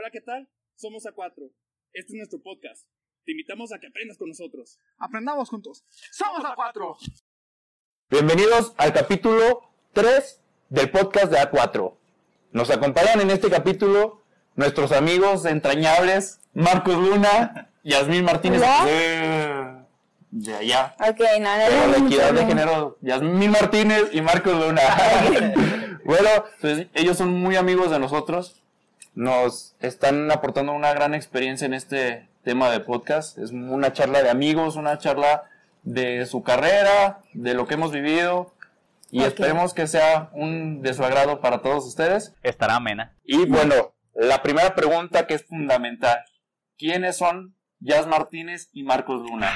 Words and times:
Hola, 0.00 0.10
¿qué 0.10 0.22
tal? 0.22 0.48
Somos 0.76 1.04
A4. 1.04 1.52
Este 1.92 2.12
es 2.12 2.16
nuestro 2.16 2.40
podcast. 2.42 2.86
Te 3.26 3.32
invitamos 3.32 3.70
a 3.70 3.78
que 3.78 3.86
aprendas 3.88 4.16
con 4.16 4.28
nosotros. 4.28 4.80
Aprendamos 4.96 5.50
juntos. 5.50 5.84
¡Somos 6.10 6.42
A4! 6.42 6.96
Bienvenidos 8.08 8.72
al 8.78 8.94
capítulo 8.94 9.60
3 9.92 10.40
del 10.70 10.90
podcast 10.90 11.30
de 11.30 11.36
A4. 11.36 11.98
Nos 12.52 12.70
acompañan 12.70 13.20
en 13.20 13.30
este 13.30 13.50
capítulo 13.50 14.22
nuestros 14.54 14.90
amigos 14.92 15.44
entrañables 15.44 16.40
Marcos 16.54 16.94
Luna, 16.94 17.70
Yasmín 17.84 18.24
Martínez 18.24 18.62
Hola. 18.62 19.86
de, 20.30 20.54
allá. 20.54 20.96
Ok, 20.98 21.20
no, 21.40 21.58
no, 21.58 21.64
Pero 21.68 21.86
no, 21.86 21.92
la 21.92 21.98
no, 21.98 22.06
equidad 22.06 22.32
de 22.32 22.46
género, 22.46 22.96
Yasmín 23.02 23.50
Martínez 23.50 24.04
y 24.12 24.22
Marcos 24.22 24.54
Luna. 24.54 24.80
bueno, 26.06 26.30
pues 26.62 26.86
ellos 26.94 27.18
son 27.18 27.34
muy 27.38 27.56
amigos 27.56 27.90
de 27.90 27.98
nosotros. 27.98 28.59
Nos 29.14 29.74
están 29.80 30.30
aportando 30.30 30.72
una 30.72 30.92
gran 30.92 31.14
experiencia 31.14 31.66
en 31.66 31.74
este 31.74 32.28
tema 32.44 32.70
de 32.70 32.80
podcast. 32.80 33.38
Es 33.38 33.50
una 33.50 33.92
charla 33.92 34.22
de 34.22 34.30
amigos, 34.30 34.76
una 34.76 34.98
charla 34.98 35.44
de 35.82 36.26
su 36.26 36.42
carrera, 36.42 37.20
de 37.32 37.54
lo 37.54 37.66
que 37.66 37.74
hemos 37.74 37.92
vivido. 37.92 38.52
Y 39.10 39.24
esperemos 39.24 39.74
que 39.74 39.88
sea 39.88 40.30
un 40.32 40.82
de 40.82 40.94
su 40.94 41.04
agrado 41.04 41.40
para 41.40 41.62
todos 41.62 41.84
ustedes. 41.86 42.34
Estará 42.42 42.76
amena. 42.76 43.16
Y 43.24 43.46
bueno, 43.46 43.92
la 44.14 44.42
primera 44.42 44.74
pregunta 44.74 45.26
que 45.26 45.34
es 45.34 45.44
fundamental. 45.44 46.24
¿Quiénes 46.78 47.16
son 47.16 47.56
Yas 47.80 48.06
Martínez 48.06 48.68
y 48.72 48.84
Marcos 48.84 49.20
Luna? 49.22 49.50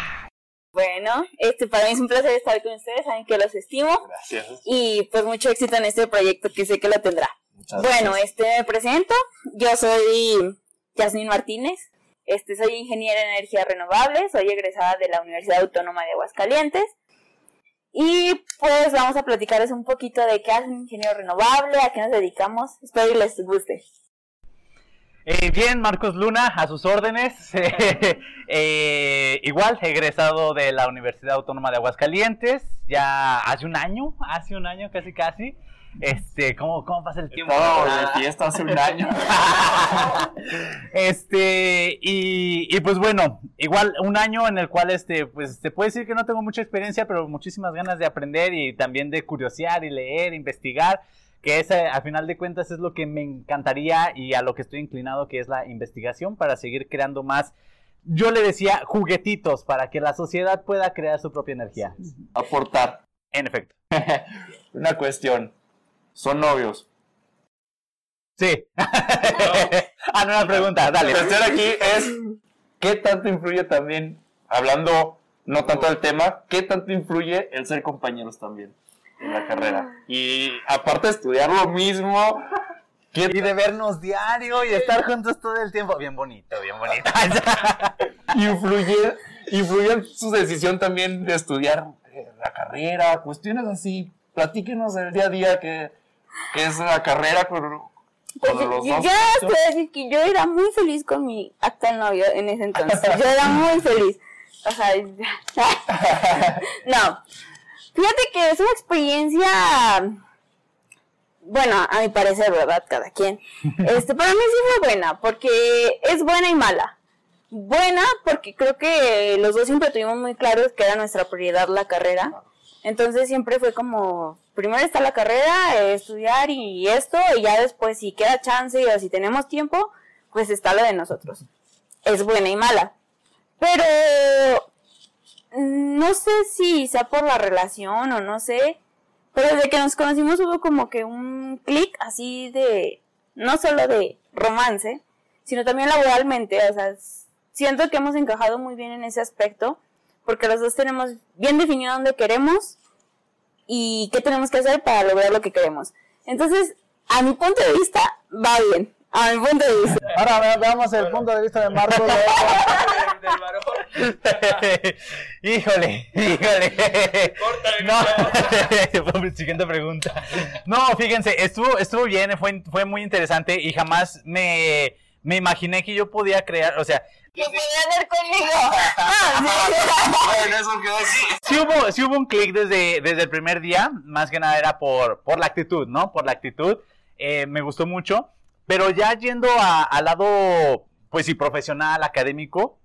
Bueno, 0.72 1.24
este, 1.38 1.68
para 1.68 1.84
mí 1.84 1.92
es 1.92 2.00
un 2.00 2.08
placer 2.08 2.32
estar 2.32 2.60
con 2.60 2.72
ustedes, 2.72 3.04
saben 3.04 3.24
que 3.24 3.38
los 3.38 3.54
estimo 3.54 4.08
Gracias. 4.08 4.60
y 4.64 5.08
pues 5.12 5.22
mucho 5.24 5.48
éxito 5.48 5.76
en 5.76 5.84
este 5.84 6.08
proyecto 6.08 6.50
que 6.52 6.66
sé 6.66 6.80
que 6.80 6.88
lo 6.88 7.00
tendrá. 7.00 7.28
Muchas 7.54 7.82
Bueno, 7.82 8.10
gracias. 8.10 8.30
este, 8.30 8.44
me 8.58 8.64
presento, 8.64 9.14
yo 9.54 9.76
soy 9.76 10.58
Yasmín 10.96 11.28
Martínez, 11.28 11.78
este, 12.26 12.56
soy 12.56 12.74
ingeniera 12.74 13.20
en 13.20 13.28
energías 13.36 13.66
renovables, 13.66 14.32
soy 14.32 14.48
egresada 14.48 14.96
de 15.00 15.08
la 15.08 15.20
Universidad 15.22 15.60
Autónoma 15.60 16.04
de 16.04 16.12
Aguascalientes 16.12 16.84
y 17.92 18.34
pues 18.58 18.92
vamos 18.92 19.16
a 19.16 19.22
platicarles 19.22 19.70
un 19.70 19.84
poquito 19.84 20.24
de 20.26 20.42
qué 20.42 20.50
hace 20.50 20.66
un 20.66 20.82
ingeniero 20.82 21.16
renovable, 21.16 21.78
a 21.80 21.92
qué 21.92 22.00
nos 22.00 22.10
dedicamos, 22.10 22.82
espero 22.82 23.12
que 23.12 23.18
les 23.18 23.40
guste. 23.44 23.84
Eh, 25.26 25.50
bien, 25.52 25.80
Marcos 25.80 26.14
Luna, 26.14 26.48
a 26.48 26.66
sus 26.66 26.84
órdenes. 26.84 27.52
Eh, 28.46 29.40
igual, 29.42 29.78
egresado 29.80 30.52
de 30.52 30.70
la 30.70 30.86
Universidad 30.86 31.36
Autónoma 31.36 31.70
de 31.70 31.78
Aguascalientes, 31.78 32.62
ya 32.86 33.38
hace 33.38 33.64
un 33.64 33.74
año, 33.74 34.14
hace 34.28 34.54
un 34.54 34.66
año 34.66 34.90
casi 34.92 35.14
casi. 35.14 35.56
Este, 36.00 36.56
¿cómo, 36.56 36.84
cómo 36.84 37.04
pasa 37.04 37.20
el 37.20 37.30
tiempo? 37.30 37.52
Ah. 37.56 38.12
de 38.14 38.20
fiesta 38.20 38.46
hace 38.46 38.62
un 38.62 38.78
año. 38.78 39.08
este, 40.92 41.98
y, 42.00 42.68
y 42.74 42.80
pues 42.80 42.98
bueno, 42.98 43.40
igual 43.56 43.94
un 44.02 44.16
año 44.16 44.46
en 44.48 44.58
el 44.58 44.68
cual 44.68 44.90
este, 44.90 45.26
pues 45.26 45.60
te 45.60 45.70
puedo 45.70 45.86
decir 45.86 46.06
que 46.06 46.14
no 46.14 46.24
tengo 46.24 46.42
mucha 46.42 46.62
experiencia, 46.62 47.06
pero 47.06 47.28
muchísimas 47.28 47.72
ganas 47.72 47.98
de 47.98 48.06
aprender 48.06 48.54
y 48.54 48.74
también 48.74 49.10
de 49.10 49.24
curiosear 49.24 49.84
y 49.84 49.90
leer, 49.90 50.34
investigar, 50.34 51.00
que 51.42 51.60
ese, 51.60 51.86
a 51.86 52.00
final 52.00 52.26
de 52.26 52.36
cuentas 52.36 52.70
es 52.70 52.78
lo 52.78 52.94
que 52.94 53.06
me 53.06 53.22
encantaría 53.22 54.12
y 54.14 54.34
a 54.34 54.42
lo 54.42 54.54
que 54.54 54.62
estoy 54.62 54.80
inclinado, 54.80 55.28
que 55.28 55.38
es 55.38 55.48
la 55.48 55.66
investigación 55.66 56.36
para 56.36 56.56
seguir 56.56 56.88
creando 56.88 57.22
más. 57.22 57.52
Yo 58.04 58.30
le 58.30 58.42
decía 58.42 58.82
juguetitos 58.84 59.64
para 59.64 59.90
que 59.90 60.00
la 60.00 60.14
sociedad 60.14 60.64
pueda 60.64 60.92
crear 60.92 61.18
su 61.20 61.32
propia 61.32 61.52
energía. 61.52 61.94
Aportar. 62.34 63.04
En 63.32 63.46
efecto. 63.46 63.74
Una 64.72 64.96
cuestión. 64.96 65.52
Son 66.14 66.40
novios. 66.40 66.88
Sí. 68.36 68.66
ah, 68.76 70.24
no, 70.24 70.32
una 70.32 70.46
pregunta, 70.46 70.90
dale. 70.90 71.12
La 71.12 71.18
cuestión 71.18 71.42
aquí 71.42 71.76
es 71.96 72.10
qué 72.80 72.96
tanto 72.96 73.28
influye 73.28 73.64
también, 73.64 74.18
hablando 74.48 75.18
no 75.44 75.64
tanto 75.64 75.86
del 75.86 75.98
tema, 75.98 76.44
qué 76.48 76.62
tanto 76.62 76.92
influye 76.92 77.50
el 77.52 77.66
ser 77.66 77.82
compañeros 77.82 78.38
también 78.38 78.72
en 79.20 79.32
la 79.32 79.46
carrera. 79.46 79.92
Y 80.08 80.52
aparte 80.66 81.08
de 81.08 81.12
estudiar 81.12 81.50
lo 81.50 81.68
mismo, 81.68 82.42
¿qué 83.12 83.28
Y 83.32 83.40
de 83.40 83.54
vernos 83.54 84.00
diario 84.00 84.64
y 84.64 84.68
estar 84.68 85.04
juntos 85.04 85.40
todo 85.40 85.56
el 85.62 85.72
tiempo. 85.72 85.96
Bien 85.98 86.14
bonito, 86.14 86.56
bien 86.62 86.78
bonito. 86.78 87.10
influye, 88.36 89.16
influye 89.50 89.92
en 89.92 90.04
su 90.04 90.30
decisión 90.30 90.78
también 90.78 91.24
de 91.24 91.34
estudiar 91.34 91.88
eh, 92.12 92.32
la 92.38 92.52
carrera, 92.52 93.20
cuestiones 93.22 93.66
así. 93.66 94.12
Platíquenos 94.34 94.96
el 94.96 95.12
día 95.12 95.26
a 95.26 95.28
día 95.28 95.60
que, 95.60 95.92
que 96.54 96.64
es 96.64 96.78
la 96.78 97.02
carrera 97.02 97.44
con, 97.44 97.82
Pues 98.40 98.52
con 98.52 98.60
yo, 98.62 98.68
los 98.68 98.84
yo 98.84 99.10
dos. 99.40 99.52
decir 99.68 99.90
que 99.92 100.10
yo 100.10 100.20
era 100.20 100.46
muy 100.46 100.70
feliz 100.72 101.04
con 101.04 101.26
mi 101.26 101.52
actual 101.60 101.98
novio 101.98 102.24
en 102.32 102.48
ese 102.48 102.64
entonces. 102.64 103.00
Yo 103.18 103.24
era 103.24 103.44
muy 103.46 103.80
feliz. 103.80 104.18
O 104.66 104.70
sea, 104.70 104.94
no. 106.86 107.18
Fíjate 107.94 108.22
que 108.32 108.50
es 108.50 108.58
una 108.60 108.70
experiencia, 108.70 110.10
bueno, 111.42 111.86
a 111.88 112.00
mi 112.00 112.08
parecer, 112.08 112.50
¿verdad? 112.50 112.84
Cada 112.88 113.10
quien. 113.10 113.38
Este, 113.86 114.14
para 114.14 114.30
mí 114.30 114.38
sí 114.40 114.56
fue 114.80 114.88
buena, 114.88 115.20
porque 115.20 116.00
es 116.02 116.22
buena 116.24 116.48
y 116.48 116.54
mala. 116.54 116.98
Buena 117.50 118.02
porque 118.24 118.54
creo 118.56 118.76
que 118.78 119.36
los 119.38 119.54
dos 119.54 119.66
siempre 119.66 119.90
tuvimos 119.90 120.16
muy 120.16 120.34
claros 120.34 120.72
que 120.72 120.82
era 120.82 120.96
nuestra 120.96 121.24
prioridad 121.26 121.68
la 121.68 121.84
carrera. 121.86 122.42
Entonces 122.82 123.28
siempre 123.28 123.60
fue 123.60 123.72
como, 123.72 124.38
primero 124.54 124.84
está 124.84 125.00
la 125.00 125.12
carrera, 125.12 125.76
eh, 125.76 125.94
estudiar 125.94 126.50
y 126.50 126.88
esto, 126.88 127.18
y 127.36 127.42
ya 127.42 127.60
después 127.60 127.98
si 127.98 128.12
queda 128.12 128.40
chance 128.40 128.84
o 128.86 128.98
si 128.98 129.10
tenemos 129.10 129.48
tiempo, 129.48 129.92
pues 130.32 130.50
está 130.50 130.74
lo 130.74 130.82
de 130.82 130.92
nosotros. 130.92 131.44
Es 132.04 132.22
buena 132.22 132.48
y 132.48 132.56
mala. 132.56 132.92
Pero 133.58 133.84
no 135.56 136.14
sé 136.14 136.30
si 136.50 136.86
sea 136.86 137.04
por 137.08 137.22
la 137.24 137.38
relación 137.38 138.12
o 138.12 138.20
no 138.20 138.40
sé, 138.40 138.78
pero 139.32 139.54
desde 139.54 139.70
que 139.70 139.78
nos 139.78 139.96
conocimos 139.96 140.40
hubo 140.40 140.60
como 140.60 140.90
que 140.90 141.04
un 141.04 141.60
clic 141.64 141.96
así 142.00 142.50
de, 142.50 143.00
no 143.34 143.56
solo 143.56 143.86
de 143.88 144.18
romance, 144.32 145.02
sino 145.44 145.64
también 145.64 145.88
laboralmente, 145.88 146.58
o 146.70 146.74
sea, 146.74 146.96
siento 147.52 147.88
que 147.88 147.96
hemos 147.98 148.14
encajado 148.16 148.58
muy 148.58 148.74
bien 148.74 148.92
en 148.92 149.04
ese 149.04 149.20
aspecto, 149.20 149.78
porque 150.24 150.48
los 150.48 150.60
dos 150.60 150.74
tenemos 150.74 151.12
bien 151.36 151.58
definido 151.58 151.92
dónde 151.92 152.14
queremos 152.14 152.78
y 153.66 154.10
qué 154.12 154.20
tenemos 154.20 154.50
que 154.50 154.58
hacer 154.58 154.82
para 154.82 155.04
lograr 155.04 155.30
lo 155.32 155.40
que 155.40 155.50
queremos. 155.52 155.92
Entonces, 156.26 156.74
a 157.08 157.22
mi 157.22 157.32
punto 157.34 157.62
de 157.62 157.72
vista, 157.74 158.00
va 158.32 158.58
bien, 158.72 158.92
a 159.12 159.32
mi 159.32 159.46
punto 159.46 159.64
de 159.64 159.82
vista. 159.82 159.98
Ahora 160.16 160.40
ve- 160.40 160.56
veamos 160.60 160.92
el 160.92 161.10
punto 161.10 161.34
de 161.34 161.42
vista 161.42 161.60
de 161.60 161.70
Marcos. 161.70 162.02
híjole, 165.42 166.10
híjole. 166.14 166.72
No. 167.84 169.30
Siguiente 169.36 169.66
pregunta. 169.66 170.24
No, 170.66 170.86
fíjense, 170.96 171.34
estuvo, 171.42 171.78
estuvo 171.78 172.04
bien, 172.04 172.36
fue, 172.38 172.62
fue 172.70 172.84
muy 172.84 173.02
interesante 173.02 173.60
y 173.60 173.72
jamás 173.72 174.20
me, 174.24 174.96
me 175.22 175.36
imaginé 175.36 175.82
que 175.82 175.94
yo 175.94 176.10
podía 176.10 176.44
crear, 176.44 176.78
o 176.78 176.84
sea, 176.84 177.02
¿Qué 177.34 177.42
podría 177.42 177.60
hacer 177.88 178.08
conmigo? 178.08 178.46
Bueno, 180.26 180.56
eso 180.56 180.80
quedó 180.80 180.96
así. 180.96 181.26
sí 181.42 181.58
hubo, 181.58 181.92
sí 181.92 182.02
hubo 182.04 182.16
un 182.16 182.26
clic 182.26 182.52
desde, 182.52 183.00
desde 183.00 183.22
el 183.22 183.30
primer 183.30 183.60
día, 183.60 183.90
más 184.04 184.30
que 184.30 184.38
nada 184.40 184.58
era 184.58 184.78
por, 184.78 185.22
por 185.22 185.38
la 185.38 185.46
actitud, 185.46 185.86
¿no? 185.88 186.12
Por 186.12 186.24
la 186.26 186.32
actitud, 186.32 186.78
eh, 187.18 187.46
me 187.46 187.60
gustó 187.60 187.86
mucho, 187.86 188.28
pero 188.66 188.90
ya 188.90 189.12
yendo 189.14 189.48
a- 189.58 189.82
al 189.82 190.04
lado, 190.04 190.86
pues 191.10 191.26
sí, 191.26 191.34
profesional, 191.34 192.02
académico, 192.02 192.78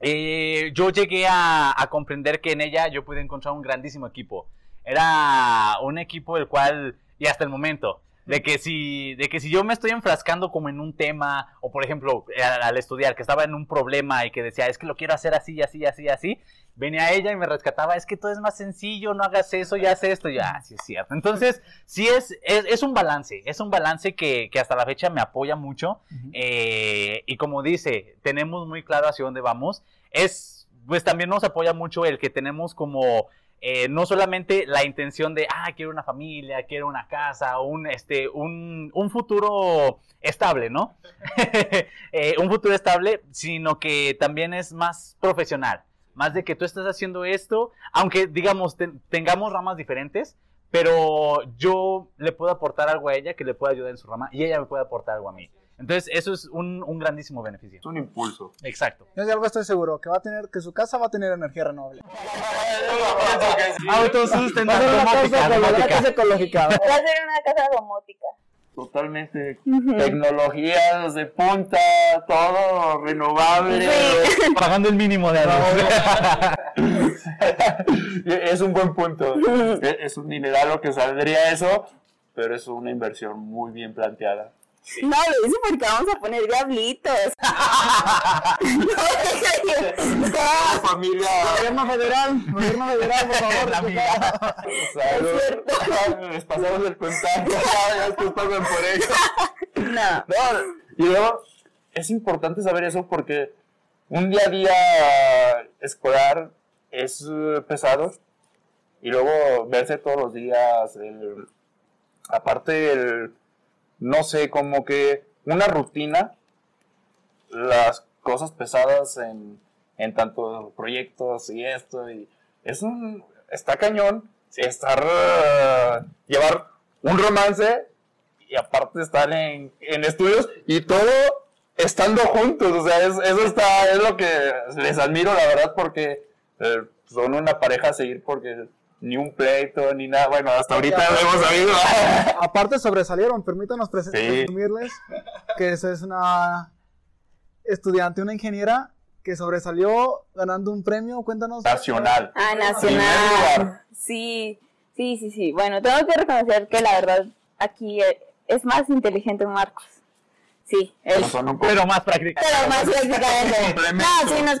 eh, 0.00 0.72
yo 0.74 0.90
llegué 0.90 1.26
a, 1.28 1.72
a 1.76 1.86
comprender 1.88 2.40
que 2.40 2.52
en 2.52 2.60
ella 2.60 2.88
yo 2.88 3.04
pude 3.04 3.20
encontrar 3.20 3.54
un 3.54 3.62
grandísimo 3.62 4.06
equipo. 4.06 4.48
Era 4.84 5.78
un 5.82 5.98
equipo 5.98 6.36
el 6.36 6.46
cual, 6.48 6.98
y 7.18 7.26
hasta 7.26 7.44
el 7.44 7.50
momento, 7.50 8.02
de 8.26 8.42
que 8.42 8.58
si, 8.58 9.14
de 9.16 9.28
que 9.28 9.40
si 9.40 9.50
yo 9.50 9.64
me 9.64 9.72
estoy 9.74 9.90
enfrascando 9.90 10.50
como 10.50 10.68
en 10.68 10.80
un 10.80 10.96
tema, 10.96 11.56
o 11.60 11.70
por 11.70 11.84
ejemplo, 11.84 12.24
al, 12.42 12.62
al 12.62 12.76
estudiar, 12.78 13.14
que 13.14 13.22
estaba 13.22 13.44
en 13.44 13.54
un 13.54 13.66
problema 13.66 14.24
y 14.24 14.30
que 14.30 14.42
decía, 14.42 14.66
es 14.66 14.78
que 14.78 14.86
lo 14.86 14.96
quiero 14.96 15.14
hacer 15.14 15.34
así, 15.34 15.60
así, 15.60 15.84
así, 15.84 16.08
así, 16.08 16.38
venía 16.76 17.12
ella 17.12 17.30
y 17.30 17.36
me 17.36 17.46
rescataba, 17.46 17.96
es 17.96 18.06
que 18.06 18.16
todo 18.16 18.32
es 18.32 18.40
más 18.40 18.56
sencillo, 18.56 19.14
no 19.14 19.22
hagas 19.24 19.52
eso, 19.54 19.76
ya 19.76 19.92
haz 19.92 20.02
esto, 20.04 20.28
ya, 20.28 20.60
sí 20.62 20.74
es 20.74 20.84
cierto. 20.84 21.14
Entonces, 21.14 21.62
sí 21.86 22.08
es, 22.08 22.36
es, 22.42 22.64
es 22.68 22.82
un 22.82 22.94
balance, 22.94 23.42
es 23.44 23.60
un 23.60 23.70
balance 23.70 24.14
que, 24.14 24.48
que 24.50 24.60
hasta 24.60 24.74
la 24.74 24.84
fecha 24.84 25.10
me 25.10 25.20
apoya 25.20 25.56
mucho. 25.56 26.00
eh, 26.32 27.22
y 27.26 27.36
como 27.36 27.62
dice, 27.62 28.16
tenemos 28.22 28.66
muy 28.66 28.82
claro 28.82 29.08
hacia 29.08 29.24
dónde 29.24 29.40
vamos. 29.40 29.82
Es, 30.10 30.68
pues 30.86 31.04
también 31.04 31.30
nos 31.30 31.44
apoya 31.44 31.72
mucho 31.72 32.04
el 32.04 32.18
que 32.18 32.30
tenemos 32.30 32.74
como 32.74 33.28
eh, 33.60 33.88
no 33.88 34.04
solamente 34.06 34.66
la 34.66 34.84
intención 34.84 35.34
de, 35.34 35.46
ah, 35.50 35.72
quiero 35.74 35.90
una 35.90 36.02
familia, 36.02 36.64
quiero 36.66 36.86
una 36.86 37.06
casa, 37.08 37.58
un, 37.60 37.86
este, 37.86 38.28
un, 38.28 38.90
un 38.94 39.10
futuro 39.10 40.00
estable, 40.20 40.70
¿no? 40.70 40.96
Eh, 42.12 42.36
un 42.38 42.48
futuro 42.48 42.74
estable, 42.74 43.22
sino 43.32 43.78
que 43.80 44.16
también 44.18 44.54
es 44.54 44.72
más 44.72 45.16
profesional, 45.20 45.82
más 46.14 46.32
de 46.32 46.44
que 46.44 46.54
tú 46.54 46.64
estás 46.64 46.86
haciendo 46.86 47.24
esto, 47.24 47.72
aunque 47.92 48.26
digamos 48.28 48.76
ten- 48.76 49.00
tengamos 49.08 49.52
ramas 49.52 49.76
diferentes, 49.76 50.36
pero 50.70 51.42
yo 51.56 52.08
le 52.16 52.30
puedo 52.32 52.52
aportar 52.52 52.88
algo 52.88 53.08
a 53.08 53.14
ella 53.14 53.34
que 53.34 53.44
le 53.44 53.54
pueda 53.54 53.72
ayudar 53.72 53.90
en 53.90 53.98
su 53.98 54.06
rama 54.06 54.28
y 54.32 54.44
ella 54.44 54.60
me 54.60 54.66
puede 54.66 54.82
aportar 54.84 55.16
algo 55.16 55.28
a 55.28 55.32
mí. 55.32 55.50
Entonces, 55.78 56.08
eso 56.14 56.32
es 56.32 56.46
un, 56.46 56.82
un 56.86 56.98
grandísimo 57.00 57.42
beneficio. 57.42 57.78
Es 57.80 57.86
un 57.86 57.96
impulso. 57.96 58.52
Exacto. 58.62 59.06
Yo 59.16 59.24
de 59.26 59.32
algo 59.32 59.44
estoy 59.44 59.64
seguro, 59.64 60.00
que 60.00 60.08
va 60.08 60.18
a 60.18 60.22
tener, 60.22 60.48
que 60.48 60.60
su 60.60 60.72
casa 60.72 60.98
va 60.98 61.06
a 61.06 61.10
tener 61.10 61.32
energía 61.32 61.64
renovable. 61.64 62.00
Autosustentable. 63.88 64.86
Va 64.86 65.02
a 65.02 65.26
ser 65.28 65.58
una 65.58 65.86
casa 65.86 66.08
ecológica. 66.08 66.68
Va 66.68 66.74
a 66.74 66.78
ser 66.98 67.16
una 67.24 67.40
casa 67.44 67.68
domótica. 67.72 68.26
Totalmente. 68.74 69.60
Tecnologías 69.98 71.14
de 71.14 71.26
punta, 71.26 71.78
todo 72.26 73.04
renovable. 73.04 73.88
Sí. 73.88 74.54
Pagando 74.58 74.88
el 74.88 74.96
mínimo 74.96 75.30
de 75.32 75.44
luz. 75.44 75.54
es 78.26 78.60
un 78.60 78.72
buen 78.72 78.94
punto. 78.94 79.36
Es- 79.80 79.96
Es 80.00 80.16
un 80.16 80.28
dineral 80.28 80.68
lo 80.70 80.80
que 80.80 80.92
saldría 80.92 81.52
eso, 81.52 81.86
pero 82.34 82.54
es 82.56 82.66
una 82.66 82.90
inversión 82.90 83.38
muy 83.38 83.70
bien 83.72 83.94
planteada. 83.94 84.50
No, 85.02 85.16
lo 85.16 85.46
hice 85.48 85.56
porque 85.66 85.84
vamos 85.86 86.14
a 86.14 86.18
poner 86.18 86.46
diablitos. 86.46 87.12
La 90.32 90.80
familia. 90.80 91.28
Gobierno 91.56 91.86
federal, 91.86 92.42
gobierno 92.52 92.86
federal, 92.88 93.26
por 93.26 93.36
favor. 93.36 93.70
La 93.70 93.78
amiga. 93.78 94.04
Salud. 94.92 95.40
Les 96.32 96.44
pasamos 96.44 96.86
el 96.86 96.96
contacto. 96.96 97.52
Ya 97.96 98.06
después 98.06 98.32
pagan 98.32 98.64
por 98.64 98.84
ello. 98.84 99.06
no. 99.76 100.24
No, 100.26 100.60
y 100.96 101.02
luego 101.06 101.42
es 101.92 102.10
importante 102.10 102.62
saber 102.62 102.84
eso 102.84 103.06
porque 103.06 103.52
un 104.08 104.30
día 104.30 104.42
a 104.46 104.50
día 104.50 105.68
escolar 105.80 106.50
es 106.90 107.26
eh, 107.30 107.60
pesado 107.66 108.12
y 109.02 109.10
luego 109.10 109.66
verse 109.68 109.98
todos 109.98 110.16
los 110.16 110.32
días, 110.34 110.96
el- 110.96 111.46
aparte 112.28 112.92
el, 112.92 113.34
no 113.98 114.22
sé, 114.24 114.50
como 114.50 114.84
que 114.84 115.24
una 115.44 115.66
rutina, 115.66 116.34
las 117.50 118.04
cosas 118.22 118.52
pesadas 118.52 119.16
en, 119.18 119.60
en 119.98 120.14
tanto 120.14 120.72
proyectos 120.76 121.50
y 121.50 121.64
esto, 121.64 122.10
y 122.10 122.28
es 122.64 122.82
un, 122.82 123.24
está 123.50 123.76
cañón 123.76 124.28
estar, 124.56 125.04
eh, 125.04 126.00
llevar 126.26 126.68
un 127.02 127.18
romance 127.18 127.86
y 128.48 128.56
aparte 128.56 129.02
estar 129.02 129.32
en, 129.32 129.72
en 129.80 130.04
estudios 130.04 130.48
y 130.66 130.80
todo 130.82 131.10
estando 131.76 132.22
juntos, 132.22 132.72
o 132.72 132.86
sea, 132.86 132.98
es- 133.04 133.18
eso 133.18 133.44
está, 133.44 133.90
es 133.90 133.98
lo 134.02 134.16
que 134.16 134.28
les 134.76 134.98
admiro, 134.98 135.34
la 135.34 135.46
verdad, 135.46 135.74
porque 135.76 136.22
eh, 136.60 136.82
son 137.06 137.34
una 137.34 137.58
pareja 137.58 137.88
a 137.88 137.92
seguir 137.92 138.22
porque 138.22 138.66
ni 139.04 139.16
un 139.18 139.32
pleito, 139.34 139.92
ni 139.94 140.08
nada, 140.08 140.28
bueno, 140.28 140.50
hasta 140.50 140.74
ahorita 140.76 140.96
lo 141.10 141.18
hemos 141.20 141.46
sabido. 141.46 141.72
Aparte 142.40 142.78
sobresalieron, 142.78 143.44
permítanos 143.44 143.90
pres- 143.90 144.04
Sí. 144.04 144.10
presumirles 144.44 144.92
que 145.58 145.72
esa 145.72 145.92
es 145.92 146.02
una 146.02 146.72
estudiante, 147.64 148.22
una 148.22 148.32
ingeniera 148.32 148.90
que 149.22 149.36
sobresalió 149.36 150.24
ganando 150.34 150.70
un 150.70 150.82
premio, 150.82 151.22
cuéntanos. 151.22 151.64
Nacional. 151.64 152.32
Ah, 152.34 152.54
nacional. 152.54 153.82
Sí, 153.94 154.58
sí, 154.96 155.16
sí, 155.18 155.30
sí. 155.30 155.52
Bueno, 155.52 155.80
tengo 155.82 156.06
que 156.06 156.18
reconocer 156.20 156.68
que 156.68 156.80
la 156.80 156.92
verdad 156.92 157.26
aquí 157.58 158.00
eh, 158.02 158.20
es 158.48 158.64
más 158.64 158.88
inteligente 158.88 159.46
Marcos. 159.46 159.84
Sí, 160.66 160.94
él. 161.04 161.14
Pero 161.16 161.28
son 161.28 161.48
un 161.48 161.58
poco- 161.58 161.68
Pero 161.68 161.86
más 161.86 162.00
práctica. 162.00 162.40
Pero 162.42 162.68
más 162.68 162.84
prácticamente. 162.84 163.56
Complemento. 163.66 164.04
No, 164.24 164.28
sí, 164.36 164.42
nos 164.42 164.60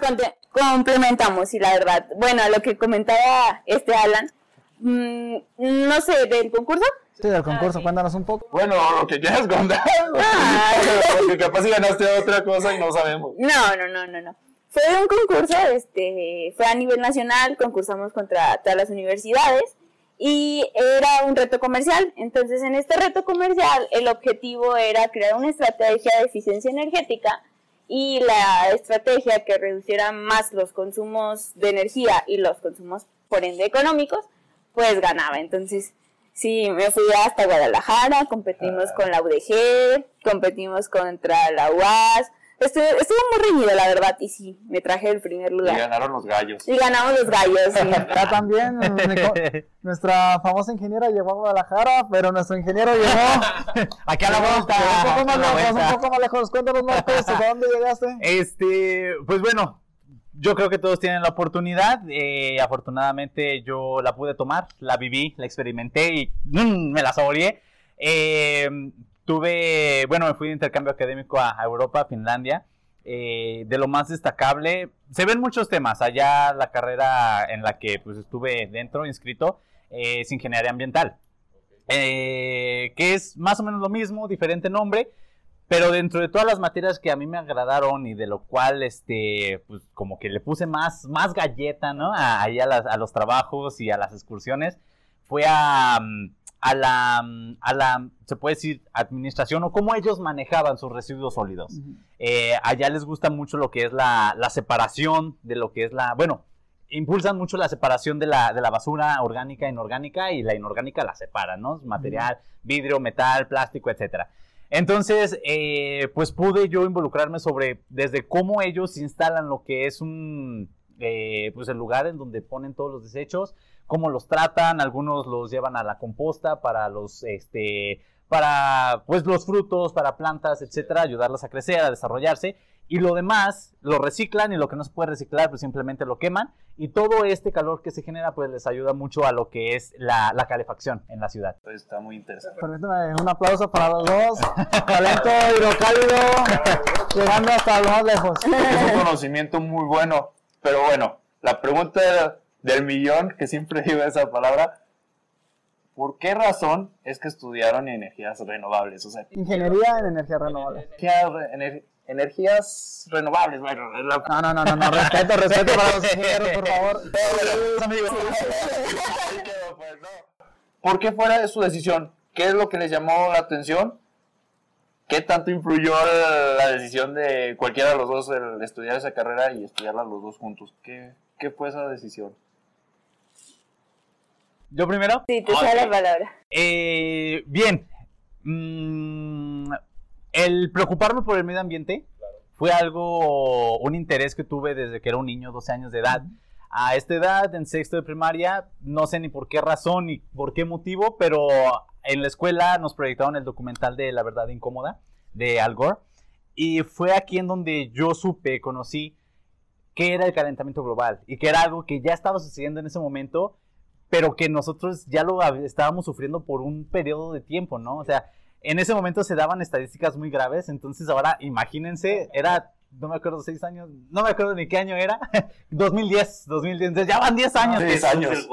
complementamos, 0.52 1.48
sí, 1.48 1.58
la 1.58 1.72
verdad. 1.72 2.06
Bueno, 2.16 2.42
lo 2.48 2.60
que 2.60 2.76
comentaba 2.76 3.62
este 3.66 3.94
Alan, 3.94 4.30
mm, 4.80 5.36
no 5.56 6.00
sé, 6.00 6.26
del 6.26 6.50
concurso. 6.50 6.84
Sí, 7.20 7.28
del 7.28 7.42
concurso, 7.42 7.82
cuéntanos 7.82 8.14
un 8.14 8.24
poco. 8.24 8.48
Bueno, 8.50 8.74
lo 9.00 9.06
que 9.06 9.20
quieras 9.20 9.46
contar. 9.46 9.82
Ah. 10.16 10.72
Porque 11.18 11.38
capaz 11.38 11.62
si 11.62 11.70
ganaste 11.70 12.06
otra 12.18 12.44
cosa 12.44 12.74
y 12.74 12.78
no 12.78 12.92
sabemos. 12.92 13.32
No, 13.38 13.76
no, 13.76 13.88
no, 13.88 14.06
no, 14.06 14.20
no. 14.20 14.36
Fue 14.68 14.82
un 15.00 15.06
concurso, 15.06 15.56
este, 15.72 16.52
fue 16.56 16.66
a 16.66 16.74
nivel 16.74 17.00
nacional, 17.00 17.56
concursamos 17.56 18.12
contra 18.12 18.56
todas 18.62 18.76
las 18.76 18.90
universidades 18.90 19.76
y 20.18 20.70
era 20.74 21.26
un 21.26 21.36
reto 21.36 21.58
comercial. 21.58 22.12
Entonces, 22.16 22.62
en 22.62 22.74
este 22.74 22.96
reto 22.98 23.24
comercial, 23.24 23.88
el 23.90 24.08
objetivo 24.08 24.76
era 24.76 25.08
crear 25.08 25.36
una 25.36 25.50
estrategia 25.50 26.18
de 26.18 26.26
eficiencia 26.26 26.70
energética 26.70 27.42
y 27.88 28.20
la 28.20 28.70
estrategia 28.70 29.44
que 29.44 29.58
reduciera 29.58 30.12
más 30.12 30.52
los 30.52 30.72
consumos 30.72 31.52
de 31.54 31.70
energía 31.70 32.24
y 32.26 32.38
los 32.38 32.58
consumos, 32.58 33.06
por 33.28 33.44
ende, 33.44 33.64
económicos, 33.64 34.24
pues 34.72 35.00
ganaba. 35.00 35.38
Entonces, 35.38 35.92
sí, 36.32 36.70
me 36.70 36.90
fui 36.90 37.04
hasta 37.24 37.46
Guadalajara, 37.46 38.26
competimos 38.26 38.92
con 38.92 39.10
la 39.10 39.20
UDG, 39.20 40.04
competimos 40.22 40.88
contra 40.88 41.50
la 41.50 41.70
UAS. 41.70 42.30
Estuvo, 42.64 42.84
estuvo 42.84 43.18
muy 43.32 43.48
reñido, 43.50 43.74
la 43.76 43.88
verdad, 43.88 44.16
y 44.20 44.28
sí, 44.28 44.58
me 44.68 44.80
traje 44.80 45.08
el 45.10 45.20
primer 45.20 45.52
Y 45.52 45.56
lugar. 45.56 45.76
ganaron 45.78 46.12
los 46.12 46.24
gallos. 46.24 46.66
Y 46.66 46.76
ganamos 46.76 47.12
los 47.12 47.28
gallos, 47.30 47.60
sí. 47.72 47.88
También, 48.30 48.78
co- 48.78 49.34
nuestra 49.82 50.40
famosa 50.40 50.72
ingeniera 50.72 51.08
llegó 51.10 51.30
a 51.32 51.34
Guadalajara, 51.34 52.06
pero 52.10 52.32
nuestro 52.32 52.56
ingeniero 52.56 52.92
llegó 52.94 53.88
Aquí 54.06 54.24
a 54.24 54.30
la 54.30 54.38
vuelta. 54.40 54.74
un 55.16 55.24
poco 55.24 55.26
más 55.26 55.38
lejos, 55.56 55.82
un 55.82 55.92
poco 55.94 56.10
más 56.10 56.18
lejos. 56.20 56.50
Cuéntanos 56.50 56.82
más 56.84 57.02
cosas, 57.02 57.28
¿a 57.40 57.48
dónde 57.48 57.66
llegaste? 57.74 58.06
Este, 58.20 59.12
pues 59.26 59.40
bueno, 59.40 59.80
yo 60.32 60.54
creo 60.54 60.70
que 60.70 60.78
todos 60.78 60.98
tienen 61.00 61.22
la 61.22 61.28
oportunidad. 61.28 62.00
eh, 62.08 62.60
afortunadamente 62.60 63.62
yo 63.62 64.00
la 64.02 64.14
pude 64.16 64.34
tomar, 64.34 64.66
la 64.80 64.96
viví, 64.96 65.34
la 65.36 65.46
experimenté 65.46 66.12
y 66.14 66.32
mm, 66.44 66.92
me 66.92 67.02
la 67.02 67.12
saboreé. 67.12 67.62
Eh, 67.98 68.68
tuve, 69.24 70.06
bueno, 70.06 70.26
me 70.26 70.34
fui 70.34 70.48
de 70.48 70.54
intercambio 70.54 70.92
académico 70.92 71.38
a, 71.38 71.60
a 71.60 71.64
Europa, 71.64 72.02
a 72.02 72.04
Finlandia. 72.06 72.66
Eh, 73.06 73.64
de 73.66 73.76
lo 73.76 73.86
más 73.86 74.08
destacable, 74.08 74.88
se 75.10 75.26
ven 75.26 75.38
muchos 75.38 75.68
temas. 75.68 76.00
Allá 76.00 76.54
la 76.54 76.70
carrera 76.70 77.44
en 77.44 77.62
la 77.62 77.78
que 77.78 77.98
pues, 77.98 78.16
estuve 78.16 78.66
dentro, 78.66 79.04
inscrito, 79.04 79.60
eh, 79.90 80.20
es 80.20 80.32
ingeniería 80.32 80.70
ambiental. 80.70 81.16
Eh, 81.88 82.94
que 82.96 83.12
es 83.12 83.36
más 83.36 83.60
o 83.60 83.62
menos 83.62 83.80
lo 83.82 83.90
mismo, 83.90 84.26
diferente 84.26 84.70
nombre, 84.70 85.10
pero 85.68 85.90
dentro 85.90 86.20
de 86.20 86.30
todas 86.30 86.46
las 86.46 86.58
materias 86.58 86.98
que 86.98 87.10
a 87.10 87.16
mí 87.16 87.26
me 87.26 87.36
agradaron 87.36 88.06
y 88.06 88.14
de 88.14 88.26
lo 88.26 88.44
cual, 88.44 88.82
este, 88.82 89.62
pues 89.66 89.82
como 89.92 90.18
que 90.18 90.30
le 90.30 90.40
puse 90.40 90.66
más, 90.66 91.04
más 91.04 91.34
galleta, 91.34 91.92
¿no? 91.92 92.14
A, 92.14 92.42
ahí 92.42 92.58
a, 92.58 92.64
a 92.64 92.96
los 92.96 93.12
trabajos 93.12 93.82
y 93.82 93.90
a 93.90 93.98
las 93.98 94.14
excursiones, 94.14 94.78
fue 95.24 95.44
a, 95.46 95.98
mm, 96.00 96.30
a 96.64 96.74
la, 96.74 97.18
a 97.60 97.74
la, 97.74 98.08
se 98.24 98.36
puede 98.36 98.54
decir, 98.54 98.82
administración 98.94 99.64
o 99.64 99.70
cómo 99.70 99.94
ellos 99.94 100.18
manejaban 100.18 100.78
sus 100.78 100.90
residuos 100.90 101.34
sólidos. 101.34 101.78
Eh, 102.18 102.52
allá 102.62 102.88
les 102.88 103.04
gusta 103.04 103.28
mucho 103.28 103.58
lo 103.58 103.70
que 103.70 103.84
es 103.84 103.92
la, 103.92 104.34
la 104.38 104.48
separación 104.48 105.36
de 105.42 105.56
lo 105.56 105.72
que 105.72 105.84
es 105.84 105.92
la, 105.92 106.14
bueno, 106.14 106.46
impulsan 106.88 107.36
mucho 107.36 107.58
la 107.58 107.68
separación 107.68 108.18
de 108.18 108.28
la, 108.28 108.54
de 108.54 108.62
la 108.62 108.70
basura 108.70 109.20
orgánica 109.20 109.66
e 109.66 109.72
inorgánica 109.72 110.32
y 110.32 110.42
la 110.42 110.54
inorgánica 110.54 111.04
la 111.04 111.14
separan, 111.14 111.60
¿no? 111.60 111.82
Material, 111.84 112.38
vidrio, 112.62 112.98
metal, 112.98 113.46
plástico, 113.46 113.90
etcétera. 113.90 114.30
Entonces, 114.70 115.38
eh, 115.44 116.08
pues 116.14 116.32
pude 116.32 116.70
yo 116.70 116.86
involucrarme 116.86 117.40
sobre 117.40 117.82
desde 117.90 118.26
cómo 118.26 118.62
ellos 118.62 118.96
instalan 118.96 119.50
lo 119.50 119.64
que 119.64 119.84
es 119.84 120.00
un, 120.00 120.70
eh, 120.98 121.52
pues 121.54 121.68
el 121.68 121.76
lugar 121.76 122.06
en 122.06 122.18
donde 122.18 122.42
ponen 122.42 122.74
todos 122.74 122.92
los 122.92 123.02
desechos, 123.04 123.54
cómo 123.86 124.10
los 124.10 124.28
tratan, 124.28 124.80
algunos 124.80 125.26
los 125.26 125.50
llevan 125.50 125.76
a 125.76 125.84
la 125.84 125.98
composta 125.98 126.60
para 126.60 126.88
los, 126.88 127.22
este, 127.24 128.02
para, 128.28 129.04
pues 129.06 129.26
los 129.26 129.46
frutos, 129.46 129.92
para 129.92 130.16
plantas, 130.16 130.62
etcétera, 130.62 131.02
ayudarlas 131.02 131.44
a 131.44 131.48
crecer, 131.48 131.80
a 131.80 131.90
desarrollarse, 131.90 132.56
y 132.86 132.98
lo 132.98 133.14
demás 133.14 133.74
lo 133.80 133.98
reciclan 133.98 134.52
y 134.52 134.56
lo 134.56 134.68
que 134.68 134.76
no 134.76 134.84
se 134.84 134.90
puede 134.90 135.10
reciclar, 135.10 135.48
pues 135.48 135.60
simplemente 135.60 136.04
lo 136.04 136.18
queman, 136.18 136.52
y 136.76 136.88
todo 136.88 137.24
este 137.24 137.52
calor 137.52 137.82
que 137.82 137.90
se 137.90 138.02
genera, 138.02 138.34
pues 138.34 138.50
les 138.50 138.66
ayuda 138.66 138.92
mucho 138.92 139.24
a 139.24 139.32
lo 139.32 139.48
que 139.48 139.76
es 139.76 139.94
la, 139.96 140.32
la 140.34 140.46
calefacción 140.46 141.04
en 141.08 141.20
la 141.20 141.28
ciudad. 141.28 141.56
Está 141.66 142.00
muy 142.00 142.16
interesante. 142.16 142.60
Permíteme 142.60 143.14
un 143.20 143.28
aplauso 143.28 143.70
para 143.70 143.90
los 143.90 144.04
dos. 144.04 144.40
Talento 144.86 145.30
hidrocálido, 145.56 146.16
llegando 147.14 147.50
hasta 147.52 147.80
lo 147.80 147.90
más 147.90 148.04
lejos. 148.04 148.38
Es 148.44 148.92
un 148.92 148.98
conocimiento 149.04 149.60
muy 149.60 149.84
bueno. 149.86 150.30
Pero 150.64 150.82
bueno, 150.82 151.20
la 151.42 151.60
pregunta 151.60 152.38
del 152.62 152.84
millón, 152.86 153.34
que 153.38 153.46
siempre 153.46 153.82
digo 153.86 154.02
esa 154.02 154.30
palabra, 154.30 154.80
¿por 155.94 156.16
qué 156.18 156.34
razón 156.34 156.90
es 157.04 157.18
que 157.18 157.28
estudiaron 157.28 157.86
energías 157.86 158.40
renovables? 158.40 159.04
O 159.04 159.10
sea, 159.10 159.26
Ingeniería 159.32 159.98
en 159.98 160.06
energía 160.06 160.38
energías, 160.38 161.30
re- 161.32 161.52
ener- 161.54 161.84
energías 162.06 163.06
renovables, 163.10 163.60
bueno, 163.60 163.92
la- 164.04 164.24
No, 164.26 164.40
no, 164.40 164.54
no, 164.54 164.64
no, 164.64 164.74
no, 164.76 164.90
respeto, 164.90 165.36
respeto 165.36 165.72
para 165.76 165.96
los 165.96 166.04
ingenieros, 166.04 166.48
por 166.48 166.66
favor. 166.68 167.02
Pues. 169.76 169.98
¿Por 170.80 170.98
qué 170.98 171.12
fuera 171.12 171.46
su 171.48 171.60
decisión? 171.60 172.10
¿Qué 172.32 172.44
es 172.46 172.54
lo 172.54 172.70
que 172.70 172.78
les 172.78 172.90
llamó 172.90 173.28
la 173.32 173.38
atención? 173.38 173.98
¿Qué 175.08 175.20
tanto 175.20 175.50
influyó 175.50 175.92
la 176.56 176.72
decisión 176.72 177.14
de 177.14 177.56
cualquiera 177.56 177.90
de 177.90 177.98
los 177.98 178.08
dos 178.08 178.30
el 178.30 178.62
estudiar 178.62 178.96
esa 178.96 179.12
carrera 179.12 179.52
y 179.52 179.64
estudiarla 179.64 180.02
los 180.04 180.22
dos 180.22 180.38
juntos? 180.38 180.72
¿Qué, 180.82 181.12
qué 181.38 181.50
fue 181.50 181.68
esa 181.68 181.86
decisión? 181.88 182.32
¿Yo 184.70 184.88
primero? 184.88 185.22
Sí, 185.28 185.42
te 185.42 185.52
sale 185.52 185.82
la 185.82 185.90
palabra. 185.90 186.32
Eh, 186.50 187.44
bien. 187.46 187.86
Mm, 188.42 189.72
el 190.32 190.70
preocuparme 190.72 191.22
por 191.22 191.38
el 191.38 191.44
medio 191.44 191.60
ambiente 191.60 192.04
fue 192.54 192.72
algo, 192.72 193.78
un 193.78 193.94
interés 193.94 194.34
que 194.34 194.42
tuve 194.42 194.74
desde 194.74 195.00
que 195.00 195.10
era 195.10 195.18
un 195.18 195.26
niño, 195.26 195.52
12 195.52 195.72
años 195.72 195.92
de 195.92 196.00
edad. 196.00 196.22
A 196.76 196.96
esta 196.96 197.14
edad, 197.14 197.54
en 197.54 197.66
sexto 197.66 197.94
de 197.94 198.02
primaria, 198.02 198.68
no 198.80 199.06
sé 199.06 199.20
ni 199.20 199.28
por 199.28 199.46
qué 199.46 199.60
razón 199.60 200.06
ni 200.06 200.18
por 200.18 200.54
qué 200.54 200.64
motivo, 200.64 201.16
pero 201.16 201.46
en 202.02 202.20
la 202.20 202.26
escuela 202.26 202.78
nos 202.78 202.94
proyectaron 202.94 203.36
el 203.36 203.44
documental 203.44 203.96
de 203.96 204.10
La 204.10 204.24
Verdad 204.24 204.48
Incómoda 204.48 205.00
de 205.34 205.60
Al 205.60 205.76
Gore. 205.76 205.98
Y 206.56 206.82
fue 206.82 207.14
aquí 207.14 207.38
en 207.38 207.46
donde 207.46 207.92
yo 207.92 208.12
supe, 208.16 208.60
conocí 208.60 209.16
qué 209.94 210.14
era 210.14 210.26
el 210.26 210.34
calentamiento 210.34 210.82
global 210.82 211.20
y 211.28 211.38
que 211.38 211.48
era 211.48 211.62
algo 211.62 211.86
que 211.86 212.00
ya 212.00 212.12
estaba 212.12 212.40
sucediendo 212.40 212.80
en 212.80 212.86
ese 212.86 212.98
momento, 212.98 213.56
pero 214.08 214.34
que 214.34 214.48
nosotros 214.48 215.06
ya 215.06 215.22
lo 215.22 215.40
estábamos 215.64 216.06
sufriendo 216.06 216.44
por 216.44 216.60
un 216.60 216.88
periodo 216.90 217.32
de 217.32 217.40
tiempo, 217.40 217.78
¿no? 217.78 217.98
O 217.98 218.04
sea, 218.04 218.32
en 218.62 218.80
ese 218.80 218.96
momento 218.96 219.22
se 219.22 219.36
daban 219.36 219.62
estadísticas 219.62 220.16
muy 220.16 220.28
graves, 220.28 220.68
entonces 220.68 221.08
ahora 221.08 221.36
imagínense, 221.38 222.30
era, 222.32 222.72
no 222.98 223.08
me 223.08 223.16
acuerdo, 223.16 223.40
seis 223.40 223.62
años, 223.64 223.88
no 224.10 224.22
me 224.22 224.30
acuerdo 224.30 224.54
ni 224.54 224.66
qué 224.68 224.78
año 224.78 224.96
era, 224.96 225.18
2010, 225.70 226.44
2010, 226.46 226.88
entonces 226.88 227.12
ya 227.12 227.20
van 227.20 227.36
10 227.36 227.56
años. 227.56 227.82
Diez 227.82 228.00
que- 228.00 228.06
años. 228.06 228.48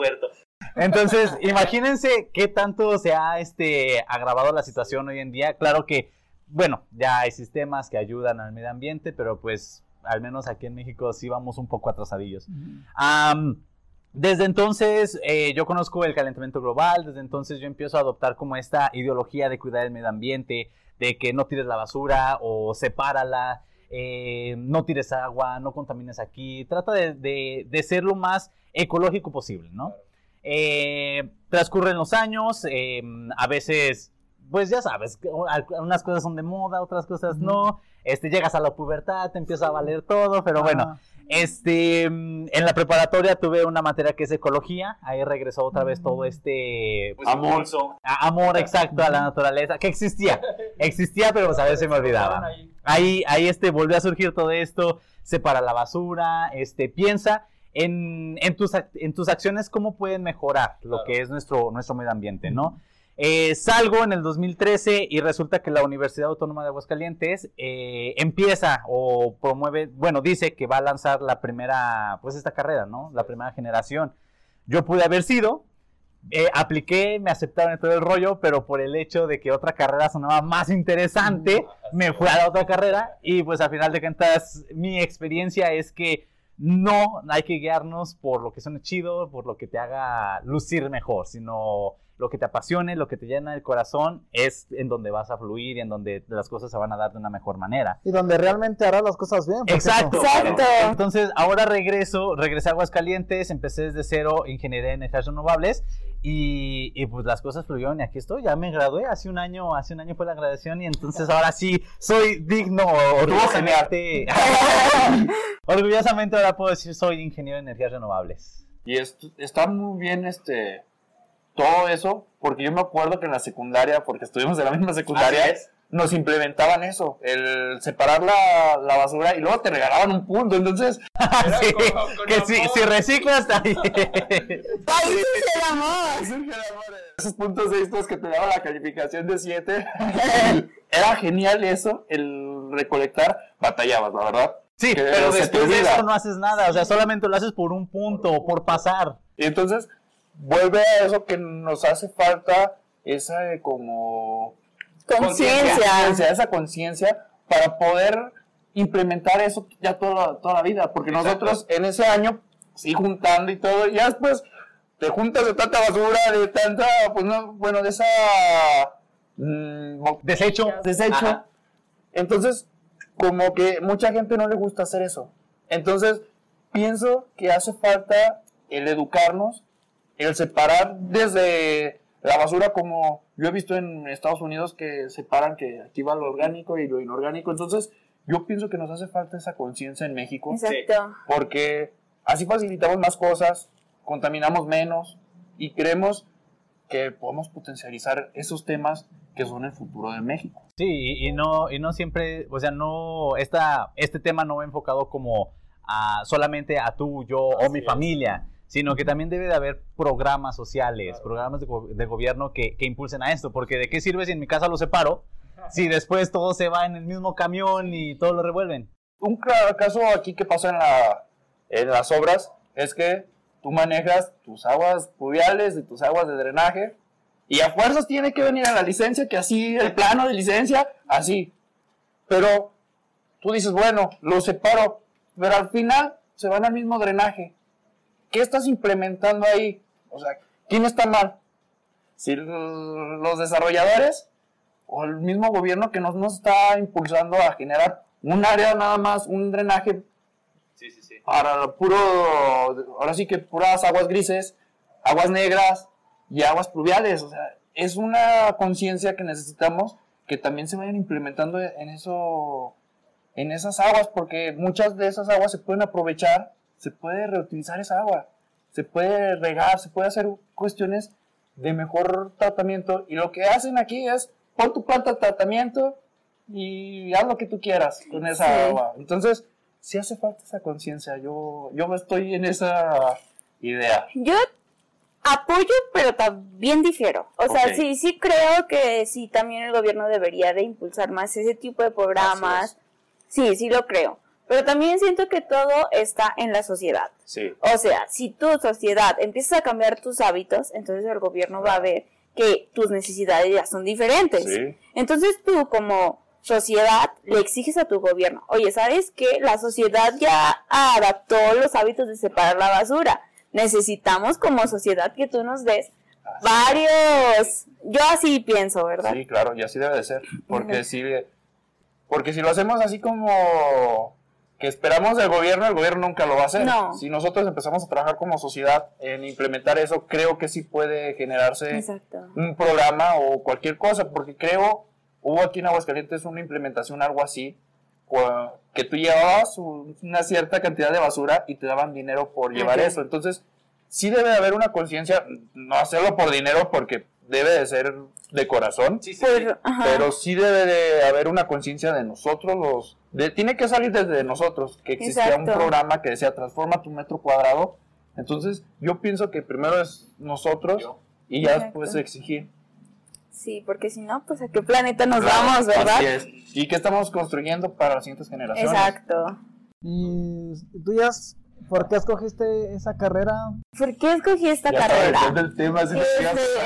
entonces, 0.75 1.37
imagínense 1.41 2.29
qué 2.33 2.47
tanto 2.47 2.97
se 2.97 3.13
ha 3.13 3.39
este, 3.39 4.03
agravado 4.07 4.51
la 4.53 4.63
situación 4.63 5.07
hoy 5.09 5.19
en 5.19 5.31
día. 5.31 5.53
Claro 5.53 5.85
que, 5.85 6.11
bueno, 6.47 6.83
ya 6.91 7.19
hay 7.19 7.31
sistemas 7.31 7.89
que 7.89 7.97
ayudan 7.97 8.39
al 8.39 8.51
medio 8.53 8.69
ambiente, 8.69 9.13
pero 9.13 9.39
pues 9.39 9.83
al 10.03 10.21
menos 10.21 10.47
aquí 10.47 10.65
en 10.65 10.73
México 10.75 11.13
sí 11.13 11.29
vamos 11.29 11.57
un 11.57 11.67
poco 11.67 11.89
atrasadillos. 11.89 12.47
Desde 14.13 14.43
entonces 14.43 15.17
eh, 15.23 15.53
yo 15.55 15.65
conozco 15.65 16.03
el 16.03 16.13
calentamiento 16.13 16.59
global, 16.61 17.05
desde 17.05 17.21
entonces 17.21 17.61
yo 17.61 17.67
empiezo 17.67 17.97
a 17.97 18.01
adoptar 18.01 18.35
como 18.35 18.57
esta 18.57 18.89
ideología 18.91 19.47
de 19.47 19.57
cuidar 19.57 19.85
el 19.85 19.91
medio 19.91 20.09
ambiente, 20.09 20.69
de 20.99 21.17
que 21.17 21.31
no 21.31 21.45
tires 21.45 21.65
la 21.65 21.77
basura 21.77 22.37
o 22.41 22.73
sepárala, 22.73 23.61
eh, 23.91 24.55
no 24.57 24.85
tires 24.85 25.11
agua, 25.11 25.59
no 25.59 25.73
contamines 25.73 26.19
aquí, 26.19 26.65
trata 26.65 26.93
de, 26.93 27.13
de- 27.13 27.67
de 27.69 27.83
ser 27.83 28.03
lo 28.03 28.15
más 28.15 28.51
ecológico 28.73 29.31
posible, 29.31 29.69
¿no? 29.73 29.93
Eh, 30.43 31.29
transcurren 31.49 31.97
los 31.97 32.13
años, 32.13 32.65
eh, 32.69 33.01
a 33.37 33.47
veces, 33.47 34.11
pues 34.49 34.69
ya 34.69 34.81
sabes, 34.81 35.19
unas 35.79 36.03
cosas 36.03 36.23
son 36.23 36.35
de 36.35 36.41
moda, 36.43 36.81
otras 36.81 37.05
cosas 37.05 37.37
no, 37.37 37.79
este, 38.03 38.29
llegas 38.29 38.55
a 38.55 38.59
la 38.59 38.75
pubertad, 38.75 39.31
te 39.31 39.37
empieza 39.37 39.67
a 39.67 39.71
valer 39.71 40.01
todo, 40.01 40.43
pero 40.43 40.63
bueno, 40.63 40.83
Ah, 40.87 40.97
este, 41.29 42.09
mm, 42.09 42.47
en 42.51 42.65
la 42.65 42.73
preparatoria 42.73 43.35
tuve 43.35 43.63
una 43.65 43.81
materia 43.81 44.13
que 44.13 44.23
es 44.23 44.31
ecología, 44.31 44.97
ahí 45.03 45.23
regresó 45.23 45.63
otra 45.63 45.83
vez 45.83 46.01
todo 46.01 46.25
este 46.25 47.13
pues, 47.15 47.29
Amor. 47.29 47.63
amor 48.03 48.57
exacto 48.57 49.03
a 49.03 49.09
la 49.09 49.21
naturaleza, 49.21 49.77
que 49.77 49.87
existía, 49.87 50.41
existía, 50.79 51.31
pero 51.33 51.45
pues 51.47 51.59
a 51.59 51.63
veces 51.65 51.79
se 51.79 51.87
me 51.87 51.95
olvidaba. 51.97 52.49
Ahí, 52.83 53.23
ahí 53.27 53.47
este, 53.47 53.71
volvió 53.71 53.97
a 53.97 54.01
surgir 54.01 54.33
todo 54.33 54.51
esto, 54.51 54.99
separa 55.23 55.61
la 55.61 55.73
basura, 55.73 56.49
este, 56.53 56.89
piensa 56.89 57.47
en, 57.73 58.37
en, 58.41 58.55
tus, 58.55 58.71
en 58.95 59.13
tus 59.13 59.29
acciones 59.29 59.69
cómo 59.69 59.95
pueden 59.95 60.23
mejorar 60.23 60.77
lo 60.81 61.03
que 61.05 61.21
es 61.21 61.29
nuestro, 61.29 61.71
nuestro 61.71 61.95
medio 61.95 62.11
ambiente, 62.11 62.51
¿no? 62.51 62.79
Eh, 63.17 63.53
salgo 63.55 64.03
en 64.03 64.13
el 64.13 64.23
2013 64.23 65.07
y 65.09 65.19
resulta 65.19 65.61
que 65.61 65.69
la 65.69 65.83
Universidad 65.83 66.29
Autónoma 66.29 66.63
de 66.63 66.69
Aguascalientes 66.69 67.51
eh, 67.57 68.15
empieza 68.17 68.83
o 68.87 69.35
promueve, 69.39 69.87
bueno, 69.93 70.21
dice 70.21 70.55
que 70.55 70.65
va 70.65 70.77
a 70.77 70.81
lanzar 70.81 71.21
la 71.21 71.39
primera, 71.39 72.17
pues 72.21 72.35
esta 72.35 72.51
carrera, 72.51 72.85
¿no? 72.87 73.11
La 73.13 73.27
primera 73.27 73.51
generación. 73.51 74.13
Yo 74.65 74.85
pude 74.85 75.03
haber 75.03 75.23
sido, 75.23 75.65
eh, 76.29 76.47
apliqué, 76.53 77.19
me 77.19 77.31
aceptaron 77.31 77.73
en 77.73 77.79
todo 77.79 77.93
el 77.93 78.01
rollo, 78.01 78.39
pero 78.39 78.65
por 78.65 78.79
el 78.79 78.95
hecho 78.95 79.27
de 79.27 79.39
que 79.39 79.51
otra 79.51 79.73
carrera 79.73 80.09
sonaba 80.09 80.41
más 80.41 80.69
interesante, 80.69 81.65
me 81.93 82.13
fui 82.13 82.27
a 82.27 82.37
la 82.37 82.49
otra 82.49 82.65
carrera 82.65 83.17
y 83.21 83.43
pues 83.43 83.59
al 83.59 83.69
final 83.69 83.91
de 83.91 83.99
cuentas 83.99 84.63
mi 84.73 84.99
experiencia 85.01 85.73
es 85.73 85.91
que 85.91 86.27
no 86.57 87.21
hay 87.27 87.43
que 87.43 87.55
guiarnos 87.55 88.15
por 88.15 88.41
lo 88.41 88.53
que 88.53 88.61
suene 88.61 88.81
chido, 88.81 89.31
por 89.31 89.47
lo 89.47 89.57
que 89.57 89.67
te 89.67 89.79
haga 89.79 90.41
lucir 90.43 90.89
mejor, 90.89 91.25
sino 91.25 91.95
lo 92.21 92.29
que 92.29 92.37
te 92.37 92.45
apasione, 92.45 92.95
lo 92.95 93.07
que 93.07 93.17
te 93.17 93.25
llena 93.25 93.55
el 93.55 93.63
corazón 93.63 94.27
es 94.31 94.67
en 94.69 94.87
donde 94.87 95.09
vas 95.09 95.31
a 95.31 95.39
fluir 95.39 95.77
y 95.77 95.79
en 95.79 95.89
donde 95.89 96.23
las 96.27 96.49
cosas 96.49 96.69
se 96.69 96.77
van 96.77 96.93
a 96.93 96.97
dar 96.97 97.11
de 97.11 97.17
una 97.17 97.31
mejor 97.31 97.57
manera. 97.57 97.99
Y 98.03 98.11
donde 98.11 98.37
realmente 98.37 98.85
harás 98.85 99.01
las 99.01 99.17
cosas 99.17 99.47
bien. 99.47 99.61
Exacto. 99.65 100.17
Exacto. 100.17 100.63
Entonces, 100.87 101.31
ahora 101.35 101.65
regreso, 101.65 102.35
regresé 102.35 102.69
a 102.69 102.73
Aguascalientes, 102.73 103.49
empecé 103.49 103.85
desde 103.85 104.03
cero 104.03 104.43
ingeniería 104.45 104.91
en 104.91 105.01
energías 105.01 105.25
renovables 105.25 105.83
y, 106.23 106.91
y, 106.95 107.05
pues 107.07 107.25
las 107.25 107.41
cosas 107.41 107.65
fluyeron 107.65 107.99
y 107.99 108.03
aquí 108.03 108.17
estoy, 108.19 108.43
ya 108.43 108.55
me 108.55 108.69
gradué, 108.71 109.05
hace 109.05 109.29
un 109.29 109.37
año, 109.39 109.75
hace 109.75 109.93
un 109.95 110.01
año 110.01 110.13
fue 110.15 110.25
la 110.25 110.35
graduación 110.35 110.81
y 110.81 110.85
entonces 110.85 111.29
ahora 111.29 111.51
sí 111.51 111.83
soy 111.99 112.39
digno, 112.39 112.83
orgullosamente, 113.21 114.27
orgullosamente 115.65 116.35
ahora 116.35 116.55
puedo 116.55 116.69
decir 116.71 116.93
soy 116.95 117.21
ingeniero 117.21 117.59
en 117.59 117.65
energías 117.67 117.91
renovables. 117.91 118.67
Y 118.85 118.97
es- 118.97 119.17
está 119.37 119.67
muy 119.67 119.99
bien 119.99 120.25
este 120.25 120.83
todo 121.55 121.87
eso, 121.89 122.27
porque 122.39 122.63
yo 122.63 122.71
me 122.71 122.81
acuerdo 122.81 123.19
que 123.19 123.25
en 123.25 123.33
la 123.33 123.39
secundaria, 123.39 124.03
porque 124.03 124.25
estuvimos 124.25 124.57
en 124.59 124.65
la 124.65 124.71
misma 124.71 124.93
secundaria, 124.93 125.47
es. 125.47 125.69
Nos 125.91 126.13
implementaban 126.13 126.83
eso, 126.83 127.19
el 127.21 127.81
separar 127.81 128.23
la, 128.23 128.77
la 128.81 128.97
basura 128.97 129.35
y 129.35 129.39
luego 129.39 129.59
te 129.61 129.69
regalaban 129.69 130.11
un 130.11 130.25
punto. 130.25 130.55
Entonces, 130.55 130.99
Sí, 131.61 131.73
como- 131.73 132.05
con 132.17 132.25
que 132.27 132.41
si, 132.45 132.55
amor. 132.55 132.71
si 132.73 132.81
reciclas 132.81 133.47
ahí. 133.49 133.75
¡Ay, 134.87 135.07
sí, 135.07 135.23
el 135.55 135.71
amor! 135.71 135.97
esos 137.17 137.33
puntos 137.33 137.71
extras 137.73 138.07
que 138.07 138.17
te 138.17 138.27
daba 138.29 138.47
la 138.47 138.61
calificación 138.63 139.27
de 139.27 139.37
7, 139.37 139.85
era 140.91 141.15
genial 141.17 141.63
eso, 141.63 142.05
el 142.09 142.69
recolectar, 142.71 143.37
batallabas, 143.59 144.13
la 144.13 144.23
verdad. 144.25 144.55
Sí, 144.77 144.95
Que 144.95 145.03
pero 145.03 145.31
después 145.31 145.69
de 145.69 145.81
eso 145.81 146.01
no 146.03 146.11
haces 146.11 146.37
nada, 146.37 146.69
o 146.69 146.73
sea, 146.73 146.85
solamente 146.85 147.27
lo 147.27 147.35
haces 147.35 147.51
por 147.51 147.71
un 147.71 147.85
punto, 147.87 148.43
por 148.45 148.65
pasar. 148.65 149.17
Y 149.37 149.45
entonces 149.45 149.87
vuelve 150.33 150.79
a 150.79 151.05
eso 151.05 151.25
que 151.25 151.37
nos 151.37 151.85
hace 151.85 152.09
falta 152.09 152.77
esa 153.05 153.35
como 153.61 154.55
Conciencia. 155.07 156.09
esa 156.09 156.47
conciencia 156.47 157.27
para 157.47 157.77
poder 157.77 158.31
implementar 158.73 159.41
eso 159.41 159.67
ya 159.81 159.97
toda 159.97 160.13
la, 160.13 160.35
toda 160.39 160.53
la 160.55 160.61
vida, 160.61 160.93
porque 160.93 161.11
nosotros 161.11 161.65
en 161.69 161.85
ese 161.85 162.05
año 162.05 162.39
sí 162.75 162.93
juntando 162.93 163.51
y 163.51 163.57
todo, 163.57 163.87
y 163.87 163.95
ya 163.95 164.05
después 164.05 164.43
te 164.97 165.09
juntas 165.09 165.45
de 165.45 165.53
tanta 165.53 165.79
basura, 165.79 166.19
de 166.31 166.47
tanta, 166.47 166.85
pues 167.13 167.25
no, 167.25 167.53
bueno, 167.53 167.81
de 167.81 167.89
esa 167.89 168.05
mm, 169.37 170.03
Desecho. 170.21 170.73
desecho. 170.83 171.25
Ajá. 171.25 171.45
Entonces, 172.13 172.67
como 173.17 173.53
que 173.53 173.81
mucha 173.81 174.11
gente 174.11 174.37
no 174.37 174.47
le 174.47 174.55
gusta 174.55 174.83
hacer 174.83 175.01
eso. 175.01 175.31
Entonces, 175.69 176.21
pienso 176.71 177.27
que 177.35 177.51
hace 177.51 177.73
falta 177.73 178.41
el 178.69 178.87
educarnos, 178.87 179.63
el 180.17 180.35
separar 180.35 180.95
desde 180.99 181.99
la 182.21 182.37
basura 182.37 182.71
como 182.71 183.23
yo 183.41 183.47
he 183.47 183.51
visto 183.51 183.75
en 183.75 184.07
Estados 184.07 184.39
Unidos 184.41 184.75
que 184.75 185.09
separan 185.09 185.55
que 185.55 185.81
aquí 185.81 186.03
va 186.03 186.13
lo 186.13 186.29
orgánico 186.29 186.77
y 186.77 186.87
lo 186.87 187.01
inorgánico. 187.01 187.49
Entonces, 187.49 187.91
yo 188.27 188.45
pienso 188.45 188.69
que 188.69 188.77
nos 188.77 188.91
hace 188.91 189.07
falta 189.07 189.37
esa 189.37 189.55
conciencia 189.55 190.05
en 190.05 190.13
México 190.13 190.53
Exacto. 190.53 191.15
porque 191.25 191.91
así 192.23 192.45
facilitamos 192.45 192.99
más 192.99 193.17
cosas, 193.17 193.71
contaminamos 194.05 194.67
menos 194.67 195.17
y 195.57 195.73
creemos 195.73 196.27
que 196.87 197.11
podemos 197.11 197.49
potencializar 197.49 198.29
esos 198.35 198.63
temas 198.63 199.09
que 199.35 199.45
son 199.45 199.65
el 199.65 199.71
futuro 199.71 200.11
de 200.11 200.21
México. 200.21 200.61
Sí, 200.77 200.85
y, 200.85 201.27
y 201.27 201.31
no, 201.31 201.71
y 201.71 201.79
no 201.79 201.93
siempre, 201.93 202.45
o 202.51 202.59
sea, 202.59 202.69
no, 202.69 203.37
esta, 203.37 203.91
este 203.95 204.19
tema 204.19 204.45
no 204.45 204.57
va 204.57 204.65
enfocado 204.65 205.09
como 205.09 205.49
a, 205.87 206.23
solamente 206.25 206.77
a 206.77 206.95
tú, 206.95 207.25
yo 207.25 207.39
o 207.39 207.71
mi 207.71 207.81
familia, 207.81 208.45
sino 208.71 208.95
que 208.95 209.03
también 209.03 209.29
debe 209.29 209.47
de 209.47 209.53
haber 209.53 209.81
programas 209.97 210.55
sociales, 210.55 211.19
programas 211.21 211.59
de, 211.59 211.65
go- 211.65 211.89
de 211.89 212.05
gobierno 212.05 212.53
que, 212.53 212.77
que 212.77 212.85
impulsen 212.85 213.21
a 213.21 213.33
esto, 213.33 213.51
porque 213.51 213.77
¿de 213.77 213.89
qué 213.89 213.99
sirve 213.99 214.25
si 214.25 214.31
en 214.31 214.39
mi 214.39 214.47
casa 214.47 214.69
lo 214.69 214.77
separo? 214.77 215.25
Si 215.71 215.89
después 215.89 216.31
todo 216.31 216.53
se 216.53 216.69
va 216.69 216.85
en 216.85 216.95
el 216.95 217.03
mismo 217.05 217.35
camión 217.35 217.93
y 217.93 218.15
todo 218.17 218.31
lo 218.31 218.43
revuelven. 218.43 218.89
Un 219.19 219.35
caso 219.77 219.99
aquí 220.15 220.33
que 220.35 220.45
pasa 220.45 220.69
en, 220.69 220.77
la, 220.79 221.25
en 221.69 221.89
las 221.89 222.13
obras 222.13 222.53
es 222.73 222.93
que 222.95 223.25
tú 223.61 223.71
manejas 223.71 224.31
tus 224.45 224.65
aguas 224.65 225.09
pluviales 225.17 225.75
y 225.77 225.83
tus 225.83 226.01
aguas 226.01 226.27
de 226.29 226.35
drenaje 226.35 226.95
y 227.49 227.59
a 227.59 227.71
fuerzas 227.71 228.07
tiene 228.07 228.31
que 228.31 228.41
venir 228.41 228.65
a 228.65 228.71
la 228.71 228.83
licencia, 228.83 229.27
que 229.27 229.35
así, 229.37 229.75
el 229.75 229.93
plano 229.93 230.25
de 230.29 230.33
licencia, 230.33 230.87
así. 231.09 231.53
Pero 232.29 232.71
tú 233.41 233.51
dices, 233.51 233.73
bueno, 233.73 234.11
lo 234.21 234.39
separo, 234.39 235.01
pero 235.37 235.55
al 235.57 235.69
final 235.71 236.15
se 236.35 236.47
van 236.47 236.63
al 236.63 236.71
mismo 236.71 236.97
drenaje. 236.99 237.53
¿Qué 238.31 238.39
estás 238.39 238.67
implementando 238.67 239.45
ahí? 239.45 239.81
O 240.09 240.19
sea, 240.19 240.39
¿quién 240.69 240.85
está 240.85 241.05
mal? 241.05 241.35
Si 242.15 242.35
los 242.35 243.39
desarrolladores 243.39 244.29
o 244.87 245.03
el 245.03 245.17
mismo 245.17 245.49
gobierno 245.51 245.91
que 245.91 245.99
nos, 245.99 246.15
nos 246.15 246.35
está 246.35 246.77
impulsando 246.79 247.37
a 247.37 247.53
generar 247.53 248.03
un 248.23 248.45
área 248.45 248.73
nada 248.75 248.97
más, 248.97 249.27
un 249.27 249.51
drenaje 249.51 250.03
para 251.25 251.73
puro, 251.73 251.95
ahora 252.99 253.13
sí 253.13 253.27
que 253.27 253.37
puras 253.37 253.83
aguas 253.83 254.07
grises, 254.07 254.55
aguas 255.03 255.29
negras 255.29 255.87
y 256.29 256.43
aguas 256.43 256.67
pluviales. 256.67 257.21
O 257.23 257.29
sea, 257.29 257.57
es 257.73 257.95
una 257.95 258.55
conciencia 258.57 259.15
que 259.15 259.23
necesitamos 259.23 259.95
que 260.27 260.37
también 260.37 260.67
se 260.67 260.77
vayan 260.77 260.95
implementando 260.95 261.59
en 261.59 261.89
eso, 261.89 262.73
en 263.35 263.51
esas 263.51 263.79
aguas, 263.79 264.07
porque 264.07 264.53
muchas 264.53 264.95
de 264.95 265.07
esas 265.07 265.29
aguas 265.29 265.51
se 265.51 265.57
pueden 265.57 265.81
aprovechar, 265.81 266.53
se 266.81 266.89
puede 266.89 267.27
reutilizar 267.27 267.79
esa 267.79 267.99
agua, 267.99 268.27
se 268.71 268.83
puede 268.83 269.35
regar, 269.35 269.77
se 269.77 269.89
puede 269.89 270.07
hacer 270.07 270.27
cuestiones 270.55 271.11
de 271.55 271.73
mejor 271.73 272.31
tratamiento 272.39 273.05
y 273.07 273.13
lo 273.15 273.31
que 273.31 273.43
hacen 273.43 273.77
aquí 273.77 274.07
es 274.07 274.31
pon 274.55 274.73
tu 274.73 274.83
planta 274.83 275.11
de 275.13 275.19
tratamiento 275.19 275.95
y 276.51 277.13
haz 277.13 277.25
lo 277.25 277.37
que 277.37 277.45
tú 277.45 277.61
quieras 277.61 278.01
con 278.09 278.25
esa 278.25 278.45
Sí. 278.45 278.61
agua. 278.69 278.93
Entonces, 278.97 279.43
sí 279.79 279.99
hace 279.99 280.17
falta 280.17 280.43
esa 280.43 280.59
conciencia. 280.61 281.17
Yo, 281.17 281.69
yo 281.73 281.93
estoy 281.93 282.33
en 282.33 282.45
esa 282.45 283.15
idea. 283.61 284.07
Yo 284.15 284.33
apoyo, 285.23 285.67
pero 285.93 286.15
también 286.15 286.81
difiero. 286.81 287.27
O 287.37 287.47
sea, 287.47 287.75
sí, 287.75 287.95
sí 287.95 288.17
creo 288.17 288.67
que 288.67 289.05
sí, 289.05 289.27
también 289.27 289.63
el 289.63 289.71
gobierno 289.71 290.07
debería 290.07 290.51
de 290.53 290.63
impulsar 290.63 291.11
más 291.11 291.37
ese 291.37 291.53
tipo 291.53 291.83
de 291.83 291.91
programas. 291.91 292.75
Sí, 293.27 293.55
sí 293.55 293.69
lo 293.69 293.85
creo. 293.85 294.17
Pero 294.51 294.65
también 294.65 294.99
siento 294.99 295.29
que 295.29 295.39
todo 295.39 295.87
está 295.91 296.33
en 296.35 296.51
la 296.51 296.61
sociedad. 296.61 297.09
Sí. 297.23 297.53
O 297.61 297.77
sea, 297.77 298.05
si 298.09 298.31
tu 298.31 298.49
sociedad 298.61 299.15
empiezas 299.17 299.59
a 299.59 299.61
cambiar 299.61 300.01
tus 300.01 300.19
hábitos, 300.19 300.73
entonces 300.73 301.09
el 301.09 301.19
gobierno 301.19 301.61
va 301.61 301.75
a 301.75 301.79
ver 301.79 302.03
que 302.35 302.69
tus 302.73 302.89
necesidades 302.89 303.49
ya 303.53 303.65
son 303.65 303.85
diferentes. 303.85 304.43
Sí. 304.43 304.77
Entonces 304.93 305.39
tú 305.45 305.69
como 305.69 306.21
sociedad 306.41 307.11
le 307.23 307.39
exiges 307.39 307.77
a 307.77 307.85
tu 307.85 308.01
gobierno, 308.01 308.43
oye, 308.49 308.73
¿sabes 308.73 309.13
qué? 309.15 309.39
La 309.39 309.57
sociedad 309.57 310.15
ya 310.19 310.65
adaptó 310.67 311.37
los 311.53 311.73
hábitos 311.73 312.09
de 312.09 312.17
separar 312.17 312.57
la 312.57 312.71
basura. 312.71 313.21
Necesitamos 313.53 314.37
como 314.37 314.67
sociedad 314.67 315.15
que 315.15 315.27
tú 315.27 315.45
nos 315.45 315.63
des 315.63 315.91
varios... 316.43 317.67
Yo 317.85 318.01
así 318.11 318.41
pienso, 318.41 318.85
¿verdad? 318.85 319.13
Sí, 319.13 319.25
claro, 319.25 319.55
y 319.55 319.61
así 319.61 319.79
debe 319.79 319.95
de 319.95 320.03
ser. 320.03 320.23
Porque 320.45 320.83
si, 320.83 321.03
porque 322.09 322.33
si 322.33 322.41
lo 322.41 322.49
hacemos 322.49 322.81
así 322.81 322.99
como 322.99 324.19
que 324.61 324.67
esperamos 324.67 325.17
del 325.17 325.27
gobierno, 325.27 325.65
el 325.65 325.73
gobierno 325.73 326.07
nunca 326.07 326.25
lo 326.25 326.35
va 326.35 326.43
a 326.43 326.45
hacer. 326.45 326.65
No. 326.65 326.93
Si 326.93 327.09
nosotros 327.09 327.45
empezamos 327.47 327.83
a 327.83 327.87
trabajar 327.89 328.15
como 328.15 328.37
sociedad 328.37 328.89
en 328.99 329.25
implementar 329.25 329.77
eso, 329.79 330.05
creo 330.07 330.37
que 330.37 330.47
sí 330.47 330.61
puede 330.61 331.15
generarse 331.15 331.75
Exacto. 331.75 332.19
un 332.35 332.55
programa 332.55 333.15
o 333.15 333.41
cualquier 333.43 333.77
cosa, 333.77 334.11
porque 334.11 334.35
creo, 334.37 334.85
hubo 335.21 335.41
aquí 335.41 335.59
en 335.59 335.65
Aguascalientes 335.67 336.23
una 336.25 336.39
implementación, 336.39 337.01
algo 337.01 337.23
así, 337.23 337.57
que 338.73 338.83
tú 338.83 338.97
llevabas 338.97 339.57
un- 339.57 339.97
una 340.03 340.21
cierta 340.23 340.61
cantidad 340.61 340.91
de 340.91 340.99
basura 340.99 341.43
y 341.47 341.55
te 341.55 341.65
daban 341.65 341.93
dinero 341.93 342.31
por 342.33 342.53
llevar 342.53 342.79
eso. 342.79 343.01
Entonces, 343.01 343.43
sí 343.87 344.09
debe 344.09 344.29
de 344.29 344.35
haber 344.35 344.53
una 344.53 344.71
conciencia, 344.71 345.25
no 345.53 345.75
hacerlo 345.75 346.15
por 346.15 346.29
dinero 346.31 346.69
porque 346.71 347.05
debe 347.31 347.49
de 347.49 347.65
ser 347.65 347.95
de 348.31 348.47
corazón, 348.47 348.99
Sí, 349.01 349.13
sí, 349.13 349.21
Pues, 349.25 349.43
sí. 349.43 349.71
pero 349.83 350.11
sí 350.11 350.35
debe 350.35 350.65
de 350.65 351.03
haber 351.03 351.27
una 351.27 351.47
conciencia 351.47 351.91
de 351.93 352.03
nosotros 352.03 352.55
los... 352.55 352.97
De, 353.11 353.29
tiene 353.29 353.57
que 353.57 353.67
salir 353.67 353.91
desde 353.91 354.23
nosotros, 354.23 354.79
que 354.85 354.93
existía 354.93 355.35
un 355.35 355.45
programa 355.45 356.01
que 356.01 356.11
decía 356.11 356.33
transforma 356.35 356.81
tu 356.81 356.91
metro 356.91 357.17
cuadrado. 357.17 357.77
Entonces, 358.15 358.63
yo 358.79 359.01
pienso 359.01 359.31
que 359.31 359.41
primero 359.41 359.81
es 359.81 360.13
nosotros 360.19 360.81
Yo. 360.81 360.99
y 361.27 361.43
ya 361.43 361.55
Exacto. 361.55 361.79
después 361.79 361.95
exigir. 361.95 362.47
Sí, 363.31 363.63
porque 363.65 363.89
si 363.89 364.01
no, 364.01 364.23
pues 364.27 364.41
a 364.41 364.47
qué 364.49 364.61
planeta 364.61 365.05
nos 365.05 365.21
Claro, 365.21 365.47
vamos, 365.47 365.65
¿verdad? 365.67 365.95
así 365.95 366.05
es. 366.05 366.27
¿Y 366.55 366.67
qué 366.67 366.75
estamos 366.75 367.09
construyendo 367.11 367.73
para 367.73 367.95
las 367.95 368.03
siguientes 368.03 368.29
generaciones? 368.29 368.71
Exacto. 368.71 369.39
¿Y 369.81 370.53
tú 370.85 370.93
ya, 370.93 371.09
por 371.71 371.87
qué 371.87 371.95
escogiste 371.95 372.75
esa 372.75 372.97
carrera? 372.97 373.33
¿Por 373.77 373.95
qué 373.95 374.11
escogí 374.11 374.49
esta 374.49 374.73
Ya 374.73 374.79
carrera? 374.79 375.19
depende 375.21 375.41
del 375.43 375.55
tema, 375.55 375.87
si 375.87 375.93
no 375.93 376.01
Este, 376.01 376.19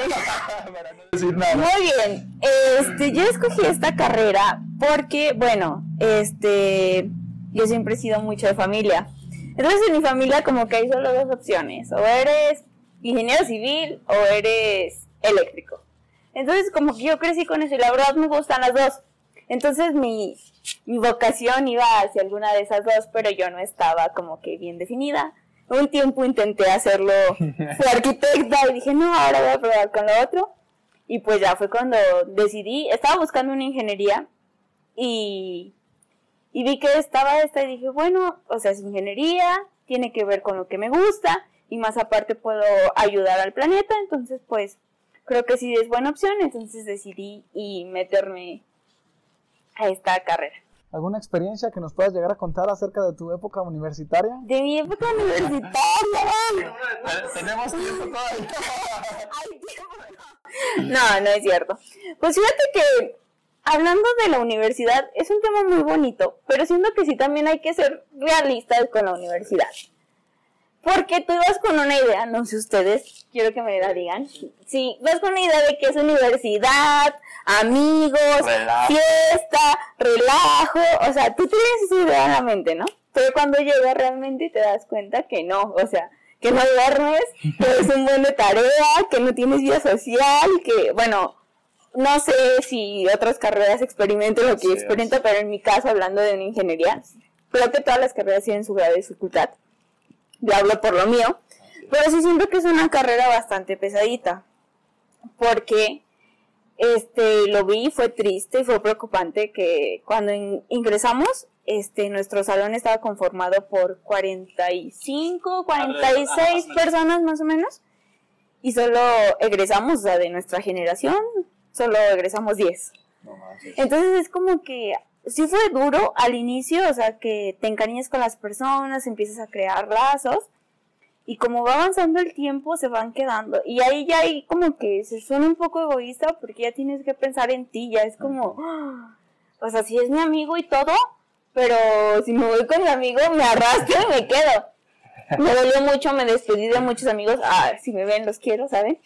para 0.74 0.94
no 0.94 1.04
decir 1.12 1.38
nada. 1.38 1.56
Muy 1.58 1.84
bien, 1.84 2.40
este, 2.80 3.12
yo 3.12 3.22
escogí 3.22 3.62
esta 3.68 3.96
carrera 3.96 4.64
porque, 4.80 5.34
bueno, 5.34 5.84
este, 6.00 7.12
yo 7.54 7.68
siempre 7.68 7.94
he 7.94 7.98
sido 7.98 8.20
mucho 8.22 8.48
de 8.48 8.56
familia. 8.56 9.08
Entonces 9.56 9.80
en 9.88 9.98
mi 9.98 10.02
familia 10.02 10.44
como 10.44 10.68
que 10.68 10.78
hay 10.78 10.90
solo 10.90 11.14
dos 11.14 11.32
opciones, 11.32 11.92
o 11.92 12.00
eres 12.00 12.64
ingeniero 13.04 13.46
civil 13.46 14.02
o 14.08 14.14
eres 14.34 15.06
eléctrico. 15.22 15.84
Entonces 16.34 16.72
como 16.72 16.96
que 16.96 17.04
yo 17.04 17.20
crecí 17.20 17.46
con 17.46 17.62
eso 17.62 17.76
y 17.76 17.78
la 17.78 17.92
verdad 17.92 18.16
me 18.16 18.28
gustan 18.28 18.62
las 18.62 18.74
dos. 18.74 19.02
Entonces 19.48 19.94
mi, 19.94 20.38
mi 20.86 20.98
vocación 20.98 21.68
iba 21.68 21.84
hacia 22.00 22.22
alguna 22.22 22.54
de 22.54 22.62
esas 22.62 22.84
dos, 22.84 23.08
pero 23.14 23.30
yo 23.30 23.50
no 23.50 23.60
estaba 23.60 24.10
como 24.10 24.42
que 24.42 24.58
bien 24.58 24.78
definida. 24.78 25.34
Un 25.70 25.88
tiempo 25.90 26.26
intenté 26.26 26.70
hacerlo, 26.70 27.14
fui 27.38 27.88
arquitecta 27.92 28.70
y 28.70 28.74
dije, 28.74 28.94
no, 28.94 29.14
ahora 29.14 29.42
voy 29.42 29.50
a 29.50 29.60
probar 29.60 29.92
con 29.92 30.06
lo 30.06 30.22
otro. 30.22 30.54
Y 31.08 31.20
pues 31.20 31.40
ya 31.40 31.56
fue 31.56 31.70
cuando 31.70 31.98
decidí, 32.28 32.90
estaba 32.90 33.20
buscando 33.20 33.54
una 33.54 33.64
ingeniería 33.64 34.28
y, 34.96 35.74
y 36.52 36.64
vi 36.64 36.80
que 36.80 36.98
estaba 36.98 37.42
esta 37.42 37.64
y 37.64 37.68
dije, 37.68 37.90
bueno, 37.90 38.40
o 38.48 38.60
sea, 38.60 38.72
es 38.72 38.80
ingeniería, 38.80 39.46
tiene 39.86 40.12
que 40.12 40.26
ver 40.26 40.42
con 40.42 40.58
lo 40.58 40.68
que 40.68 40.80
me 40.80 40.90
gusta 40.90 41.46
y 41.70 41.78
más 41.78 41.98
aparte 41.98 42.36
puedo 42.36 42.64
ayudar 42.96 43.40
al 43.40 43.54
planeta, 43.54 43.94
entonces 44.02 44.42
pues 44.48 44.78
creo 45.26 45.46
que 45.46 45.58
sí 45.58 45.74
es 45.74 45.88
buena 45.88 46.10
opción, 46.10 46.34
entonces 46.42 46.86
decidí 46.86 47.44
y 47.54 47.86
meterme 47.86 48.64
a 49.76 49.90
esta 49.90 50.20
carrera. 50.24 50.56
¿Alguna 50.92 51.18
experiencia 51.18 51.72
que 51.72 51.82
nos 51.82 51.94
puedas 51.94 52.14
llegar 52.14 52.32
a 52.32 52.36
contar 52.36 52.70
acerca 52.70 53.02
de 53.04 53.14
tu 53.14 53.32
época 53.34 53.62
universitaria? 53.62 54.34
De 54.44 54.62
mi 54.62 54.80
época 54.80 55.08
universitaria. 55.14 56.74
Tenemos 57.34 57.74
tiempo 57.74 58.06
todavía. 58.06 58.48
Ay, 59.44 59.60
Dios. 59.60 60.88
No, 60.88 61.22
no 61.22 61.30
es 61.32 61.44
cierto. 61.44 61.78
Pues 62.20 62.36
fíjate 62.36 62.64
que 62.74 63.18
hablando 63.64 64.08
de 64.24 64.30
la 64.30 64.40
universidad 64.40 65.10
es 65.16 65.30
un 65.30 65.42
tema 65.42 65.64
muy 65.64 65.84
bonito, 65.84 66.40
pero 66.48 66.66
siento 66.66 66.94
que 66.96 67.06
sí 67.06 67.18
también 67.18 67.48
hay 67.50 67.60
que 67.60 67.74
ser 67.74 68.06
realistas 68.18 68.88
con 68.90 69.06
la 69.06 69.16
universidad. 69.16 69.68
Porque 70.86 71.20
tú 71.22 71.34
vas 71.34 71.58
con 71.58 71.80
una 71.80 71.98
idea, 71.98 72.28
no 72.28 72.46
sé 72.46 72.58
ustedes, 72.58 73.26
quiero 73.32 73.52
que 73.56 73.64
me 73.64 73.80
la 73.80 73.92
digan. 73.92 74.28
Sí, 74.68 74.98
vas 75.02 75.20
con 75.20 75.32
una 75.32 75.42
idea 75.42 75.62
de 75.62 75.80
que 75.80 75.88
es 75.88 75.96
universidad, 75.96 77.16
amigos, 77.46 78.20
Relajo. 78.46 78.94
fiesta, 78.94 79.80
relajo, 79.98 80.80
o 81.10 81.12
sea, 81.12 81.36
tú 81.36 81.48
tienes 81.48 81.82
esa 81.86 81.96
idea 82.04 82.26
en 82.26 82.32
la 82.34 82.42
mente, 82.44 82.76
¿no? 82.76 82.86
Pero 83.14 83.34
cuando 83.34 83.58
llegas 83.58 83.96
realmente 83.96 84.52
te 84.52 84.60
das 84.60 84.86
cuenta 84.86 85.24
que 85.24 85.44
no, 85.44 85.74
o 85.76 85.88
sea, 85.88 86.12
que 86.40 86.52
no 86.52 86.62
duermes, 86.62 87.24
que 87.42 87.80
es 87.80 87.90
un 87.90 88.06
buen 88.06 88.22
de 88.22 88.34
tarea, 88.34 89.08
que 89.10 89.20
no 89.20 89.34
tienes 89.34 89.62
vida 89.62 89.80
social, 89.80 90.52
que, 90.64 90.92
bueno, 90.92 91.36
no 91.96 92.20
sé 92.20 92.62
si 92.62 93.08
otras 93.12 93.40
carreras 93.40 93.82
experimentan 93.82 94.48
lo 94.48 94.58
que 94.58 94.68
es. 94.68 94.74
experimento, 94.74 95.20
pero 95.24 95.40
en 95.40 95.50
mi 95.50 95.60
caso, 95.60 95.90
hablando 95.90 96.22
de 96.22 96.36
una 96.36 96.44
ingeniería, 96.44 97.02
creo 97.50 97.72
que 97.72 97.82
todas 97.82 98.00
las 98.00 98.14
carreras 98.14 98.44
tienen 98.44 98.64
su 98.64 98.76
grado 98.76 98.92
de 98.92 98.98
dificultad. 98.98 99.50
Yo 100.46 100.56
hablo 100.56 100.80
por 100.82 100.94
lo 100.94 101.08
mío, 101.08 101.40
pero 101.90 102.10
sí 102.12 102.22
siento 102.22 102.48
que 102.50 102.58
es 102.58 102.66
una 102.66 102.90
carrera 102.90 103.28
bastante 103.28 103.78
pesadita, 103.78 104.44
porque 105.38 106.04
este 106.78 107.48
lo 107.48 107.66
vi, 107.66 107.90
fue 107.90 108.10
triste 108.10 108.60
y 108.62 108.64
fue 108.64 108.82
preocupante 108.82 109.52
que 109.52 110.02
cuando 110.06 110.34
in- 110.34 110.64
ingresamos, 110.70 111.48
este 111.66 112.10
nuestro 112.10 112.44
salón 112.44 112.76
estaba 112.76 113.00
conformado 113.00 113.68
por 113.68 114.00
45, 114.02 115.66
46 115.66 116.68
personas 116.76 117.22
más 117.24 117.42
o 117.42 117.46
menos, 117.46 117.82
y 118.62 118.74
solo 118.74 119.00
egresamos, 119.40 120.00
o 120.00 120.04
sea, 120.04 120.18
de 120.20 120.30
nuestra 120.30 120.62
generación, 120.62 121.16
solo 121.72 121.98
egresamos 122.14 122.58
10. 122.58 122.92
No 123.24 123.36
manches. 123.38 123.74
Entonces 123.78 124.20
es 124.22 124.30
como 124.30 124.62
que 124.62 124.94
sí 125.28 125.48
fue 125.48 125.60
duro 125.72 126.14
al 126.16 126.36
inicio, 126.36 126.88
o 126.90 126.94
sea, 126.94 127.18
que 127.18 127.58
te 127.60 127.68
encariñas 127.68 128.10
con 128.10 128.20
las 128.20 128.36
personas, 128.36 129.08
empiezas 129.08 129.40
a 129.40 129.48
crear 129.48 129.88
lazos 129.88 130.50
y 131.26 131.38
como 131.38 131.64
va 131.64 131.76
avanzando 131.76 132.20
el 132.20 132.34
tiempo 132.34 132.78
se 132.78 132.88
van 132.88 133.12
quedando 133.12 133.62
y 133.66 133.82
ahí 133.82 134.06
ya 134.06 134.20
hay 134.20 134.44
como 134.44 134.78
que 134.78 135.04
se 135.04 135.22
suena 135.22 135.48
un 135.48 135.56
poco 135.56 135.82
egoísta 135.82 136.38
porque 136.40 136.64
ya 136.64 136.72
tienes 136.72 137.04
que 137.04 137.14
pensar 137.16 137.52
en 137.52 137.66
ti, 137.66 137.90
ya 137.92 138.02
es 138.02 138.16
como, 138.18 138.56
¡ah! 138.60 139.18
o 139.60 139.70
sea, 139.70 139.84
si 139.84 139.98
es 139.98 140.10
mi 140.10 140.20
amigo 140.20 140.58
y 140.58 140.64
todo, 140.64 140.94
pero 141.54 141.76
si 142.24 142.34
me 142.34 142.46
voy 142.46 142.66
con 142.68 142.84
mi 142.84 142.90
amigo 142.90 143.20
me 143.34 143.44
arrastro 143.44 143.96
y 144.04 144.22
me 144.22 144.28
quedo. 144.28 144.66
Me 145.40 145.56
dolió 145.56 145.82
mucho, 145.92 146.14
me 146.14 146.24
despedí 146.24 146.68
de 146.68 146.80
muchos 146.82 147.08
amigos, 147.08 147.40
ah, 147.44 147.72
si 147.82 147.92
me 147.92 148.06
ven 148.06 148.28
los 148.28 148.38
quiero, 148.38 148.68
¿saben? 148.68 149.00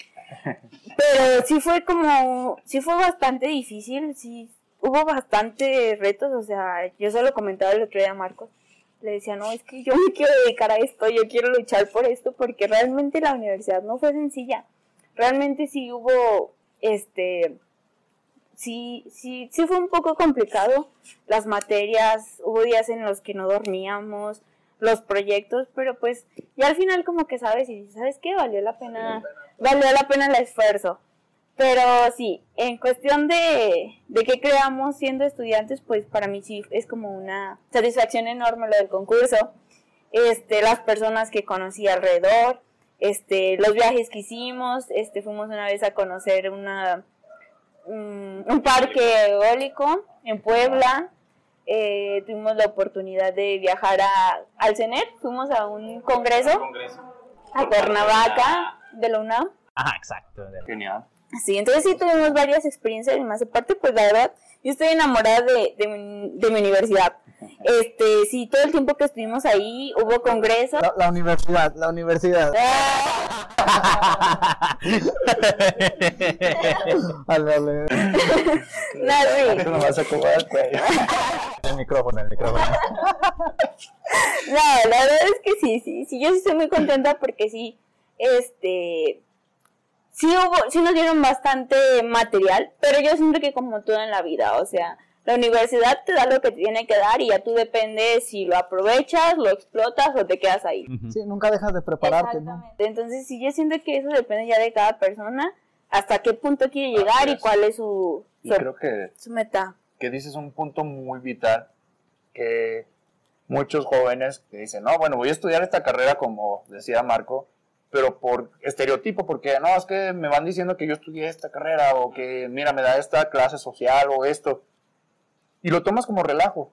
Pero 0.97 1.45
sí 1.45 1.61
fue 1.61 1.85
como, 1.85 2.57
sí 2.65 2.81
fue 2.81 2.95
bastante 2.95 3.47
difícil, 3.47 4.13
sí 4.17 4.49
hubo 4.81 5.05
bastante 5.05 5.97
retos, 5.99 6.31
o 6.33 6.43
sea, 6.43 6.91
yo 6.97 7.11
solo 7.11 7.33
comentaba 7.33 7.71
el 7.71 7.83
otro 7.83 7.99
día 7.99 8.11
a 8.11 8.15
Marcos, 8.15 8.49
le 9.01 9.11
decía, 9.11 9.35
no, 9.35 9.51
es 9.51 9.63
que 9.63 9.83
yo 9.83 9.95
me 9.95 10.11
quiero 10.13 10.31
dedicar 10.45 10.71
a 10.71 10.77
esto, 10.77 11.09
yo 11.09 11.23
quiero 11.29 11.49
luchar 11.49 11.89
por 11.89 12.05
esto, 12.05 12.31
porque 12.31 12.67
realmente 12.67 13.21
la 13.21 13.33
universidad 13.33 13.81
no 13.83 13.97
fue 13.97 14.11
sencilla, 14.11 14.65
realmente 15.15 15.67
sí 15.67 15.91
hubo, 15.91 16.53
este, 16.81 17.57
sí, 18.55 19.05
sí, 19.11 19.49
sí 19.51 19.67
fue 19.67 19.77
un 19.77 19.89
poco 19.89 20.15
complicado, 20.15 20.89
las 21.27 21.45
materias, 21.45 22.41
hubo 22.43 22.61
días 22.63 22.89
en 22.89 23.03
los 23.03 23.21
que 23.21 23.33
no 23.33 23.47
dormíamos, 23.47 24.41
los 24.79 25.01
proyectos, 25.01 25.67
pero 25.75 25.95
pues 25.95 26.25
ya 26.55 26.67
al 26.67 26.75
final 26.75 27.03
como 27.03 27.27
que 27.27 27.37
sabes 27.37 27.69
y 27.69 27.81
dices, 27.81 27.95
¿sabes 27.95 28.17
qué? 28.21 28.35
Valió 28.35 28.61
la 28.61 28.79
pena, 28.79 29.23
valió 29.57 29.91
la 29.91 30.07
pena 30.07 30.27
el 30.27 30.35
esfuerzo. 30.35 30.99
Pero 31.59 31.81
sí, 32.15 32.41
en 32.55 32.77
cuestión 32.77 33.27
de, 33.27 34.01
de 34.07 34.23
qué 34.23 34.39
creamos 34.39 34.95
siendo 34.95 35.25
estudiantes, 35.25 35.81
pues 35.81 36.05
para 36.05 36.29
mí 36.29 36.41
sí 36.41 36.63
es 36.71 36.87
como 36.87 37.11
una 37.11 37.59
satisfacción 37.73 38.27
enorme 38.27 38.69
lo 38.69 38.77
del 38.77 38.87
concurso. 38.87 39.35
Este, 40.13 40.61
las 40.61 40.79
personas 40.79 41.29
que 41.29 41.43
conocí 41.43 41.85
alrededor, 41.89 42.61
este, 42.99 43.57
los 43.57 43.73
viajes 43.73 44.09
que 44.09 44.19
hicimos, 44.19 44.85
este, 44.89 45.21
fuimos 45.21 45.47
una 45.47 45.65
vez 45.65 45.83
a 45.83 45.93
conocer 45.93 46.49
una, 46.49 47.03
un, 47.83 48.45
un 48.47 48.61
parque 48.61 49.25
eólico 49.27 50.05
en 50.23 50.41
Puebla, 50.41 51.09
eh, 51.65 52.23
tuvimos 52.25 52.55
la 52.55 52.67
oportunidad 52.67 53.33
de 53.33 53.57
viajar 53.57 53.99
a, 53.99 54.45
al 54.55 54.77
CENER, 54.77 55.09
fuimos 55.21 55.51
a 55.51 55.67
un 55.67 55.99
congreso, 56.03 56.57
a 57.53 57.67
Cuernavaca 57.67 58.79
de 58.93 59.09
la 59.09 59.19
UNAM. 59.19 59.49
Ajá, 59.75 59.97
exacto. 59.97 60.47
Genial. 60.65 61.03
Sí, 61.45 61.57
entonces 61.57 61.83
sí 61.83 61.95
tuvimos 61.95 62.33
varias 62.33 62.65
experiencias 62.65 63.15
y 63.17 63.21
más 63.21 63.41
aparte, 63.41 63.75
pues 63.75 63.93
la 63.93 64.01
verdad, 64.03 64.33
yo 64.63 64.71
estoy 64.71 64.87
enamorada 64.87 65.41
de, 65.41 65.75
de, 65.77 65.87
mi, 65.87 66.31
de 66.35 66.49
mi 66.49 66.59
universidad. 66.59 67.17
Este, 67.63 68.25
sí, 68.29 68.47
todo 68.47 68.63
el 68.63 68.71
tiempo 68.71 68.95
que 68.95 69.05
estuvimos 69.05 69.45
ahí 69.45 69.93
hubo 69.95 70.21
congresos. 70.21 70.81
La, 70.81 70.93
la 70.97 71.09
universidad, 71.09 71.73
la 71.75 71.89
universidad. 71.89 72.51
Vale, 77.25 77.59
vale. 77.59 77.85
No, 78.95 79.13
sí. 79.13 79.63
Tú 79.63 79.69
nomás 79.69 79.99
acomodas, 79.99 80.47
güey. 80.49 80.71
El 81.63 81.77
micrófono, 81.77 82.21
el 82.21 82.29
micrófono. 82.29 82.65
No, 84.47 84.89
la 84.89 84.99
verdad 85.01 85.19
es 85.25 85.41
que 85.43 85.51
sí, 85.61 85.79
sí, 85.85 86.05
sí, 86.05 86.19
yo 86.21 86.31
sí 86.31 86.37
estoy 86.37 86.55
muy 86.55 86.67
contenta 86.69 87.19
porque 87.19 87.49
sí, 87.49 87.77
este, 88.17 89.21
sí 90.19 90.27
hubo, 90.27 90.69
sí 90.69 90.81
nos 90.81 90.93
dieron 90.93 91.21
bastante 91.21 91.75
material, 92.03 92.71
pero 92.81 92.99
yo 92.99 93.15
siento 93.15 93.39
que 93.39 93.53
como 93.53 93.81
todo 93.81 94.01
en 94.01 94.11
la 94.11 94.21
vida, 94.21 94.57
o 94.57 94.65
sea, 94.65 94.97
la 95.25 95.35
universidad 95.35 95.99
te 96.05 96.13
da 96.13 96.25
lo 96.25 96.41
que 96.41 96.51
te 96.51 96.57
tiene 96.57 96.85
que 96.85 96.97
dar 96.97 97.21
y 97.21 97.29
ya 97.29 97.39
tú 97.39 97.53
depende 97.53 98.19
si 98.21 98.45
lo 98.45 98.57
aprovechas, 98.57 99.37
lo 99.37 99.49
explotas 99.49 100.09
o 100.15 100.25
te 100.25 100.39
quedas 100.39 100.65
ahí. 100.65 100.87
Sí, 101.11 101.23
nunca 101.25 101.51
dejas 101.51 101.73
de 101.73 101.81
prepararte, 101.81 102.41
¿no? 102.41 102.55
Exactamente. 102.55 102.85
Entonces, 102.85 103.27
sí, 103.27 103.41
yo 103.41 103.51
siento 103.51 103.77
que 103.83 103.97
eso 103.97 104.09
depende 104.09 104.47
ya 104.47 104.59
de 104.59 104.73
cada 104.73 104.99
persona, 104.99 105.53
hasta 105.89 106.19
qué 106.19 106.33
punto 106.33 106.69
quiere 106.69 106.97
llegar 106.97 107.29
y 107.29 107.37
cuál 107.37 107.63
es 107.63 107.77
su, 107.77 108.25
creo 108.43 108.75
que, 108.75 109.11
su 109.15 109.31
meta. 109.31 109.75
que 109.99 110.09
dices 110.09 110.35
un 110.35 110.51
punto 110.51 110.83
muy 110.83 111.19
vital 111.19 111.67
que 112.33 112.85
muchos 113.47 113.85
jóvenes 113.85 114.43
que 114.51 114.57
dicen, 114.57 114.83
no, 114.83 114.97
bueno, 114.97 115.15
voy 115.15 115.29
a 115.29 115.31
estudiar 115.31 115.63
esta 115.63 115.81
carrera 115.81 116.15
como 116.15 116.63
decía 116.67 117.03
Marco, 117.03 117.47
pero 117.91 118.19
por 118.19 118.51
estereotipo, 118.61 119.25
porque 119.25 119.59
no, 119.59 119.67
es 119.75 119.85
que 119.85 120.13
me 120.13 120.27
van 120.27 120.45
diciendo 120.45 120.77
que 120.77 120.87
yo 120.87 120.93
estudié 120.93 121.27
esta 121.27 121.49
carrera 121.49 121.95
o 121.95 122.11
que, 122.11 122.47
mira, 122.49 122.71
me 122.73 122.81
da 122.81 122.97
esta 122.97 123.29
clase 123.29 123.57
social 123.57 124.09
o 124.15 124.25
esto. 124.25 124.63
Y 125.61 125.69
lo 125.69 125.83
tomas 125.83 126.05
como 126.05 126.23
relajo, 126.23 126.71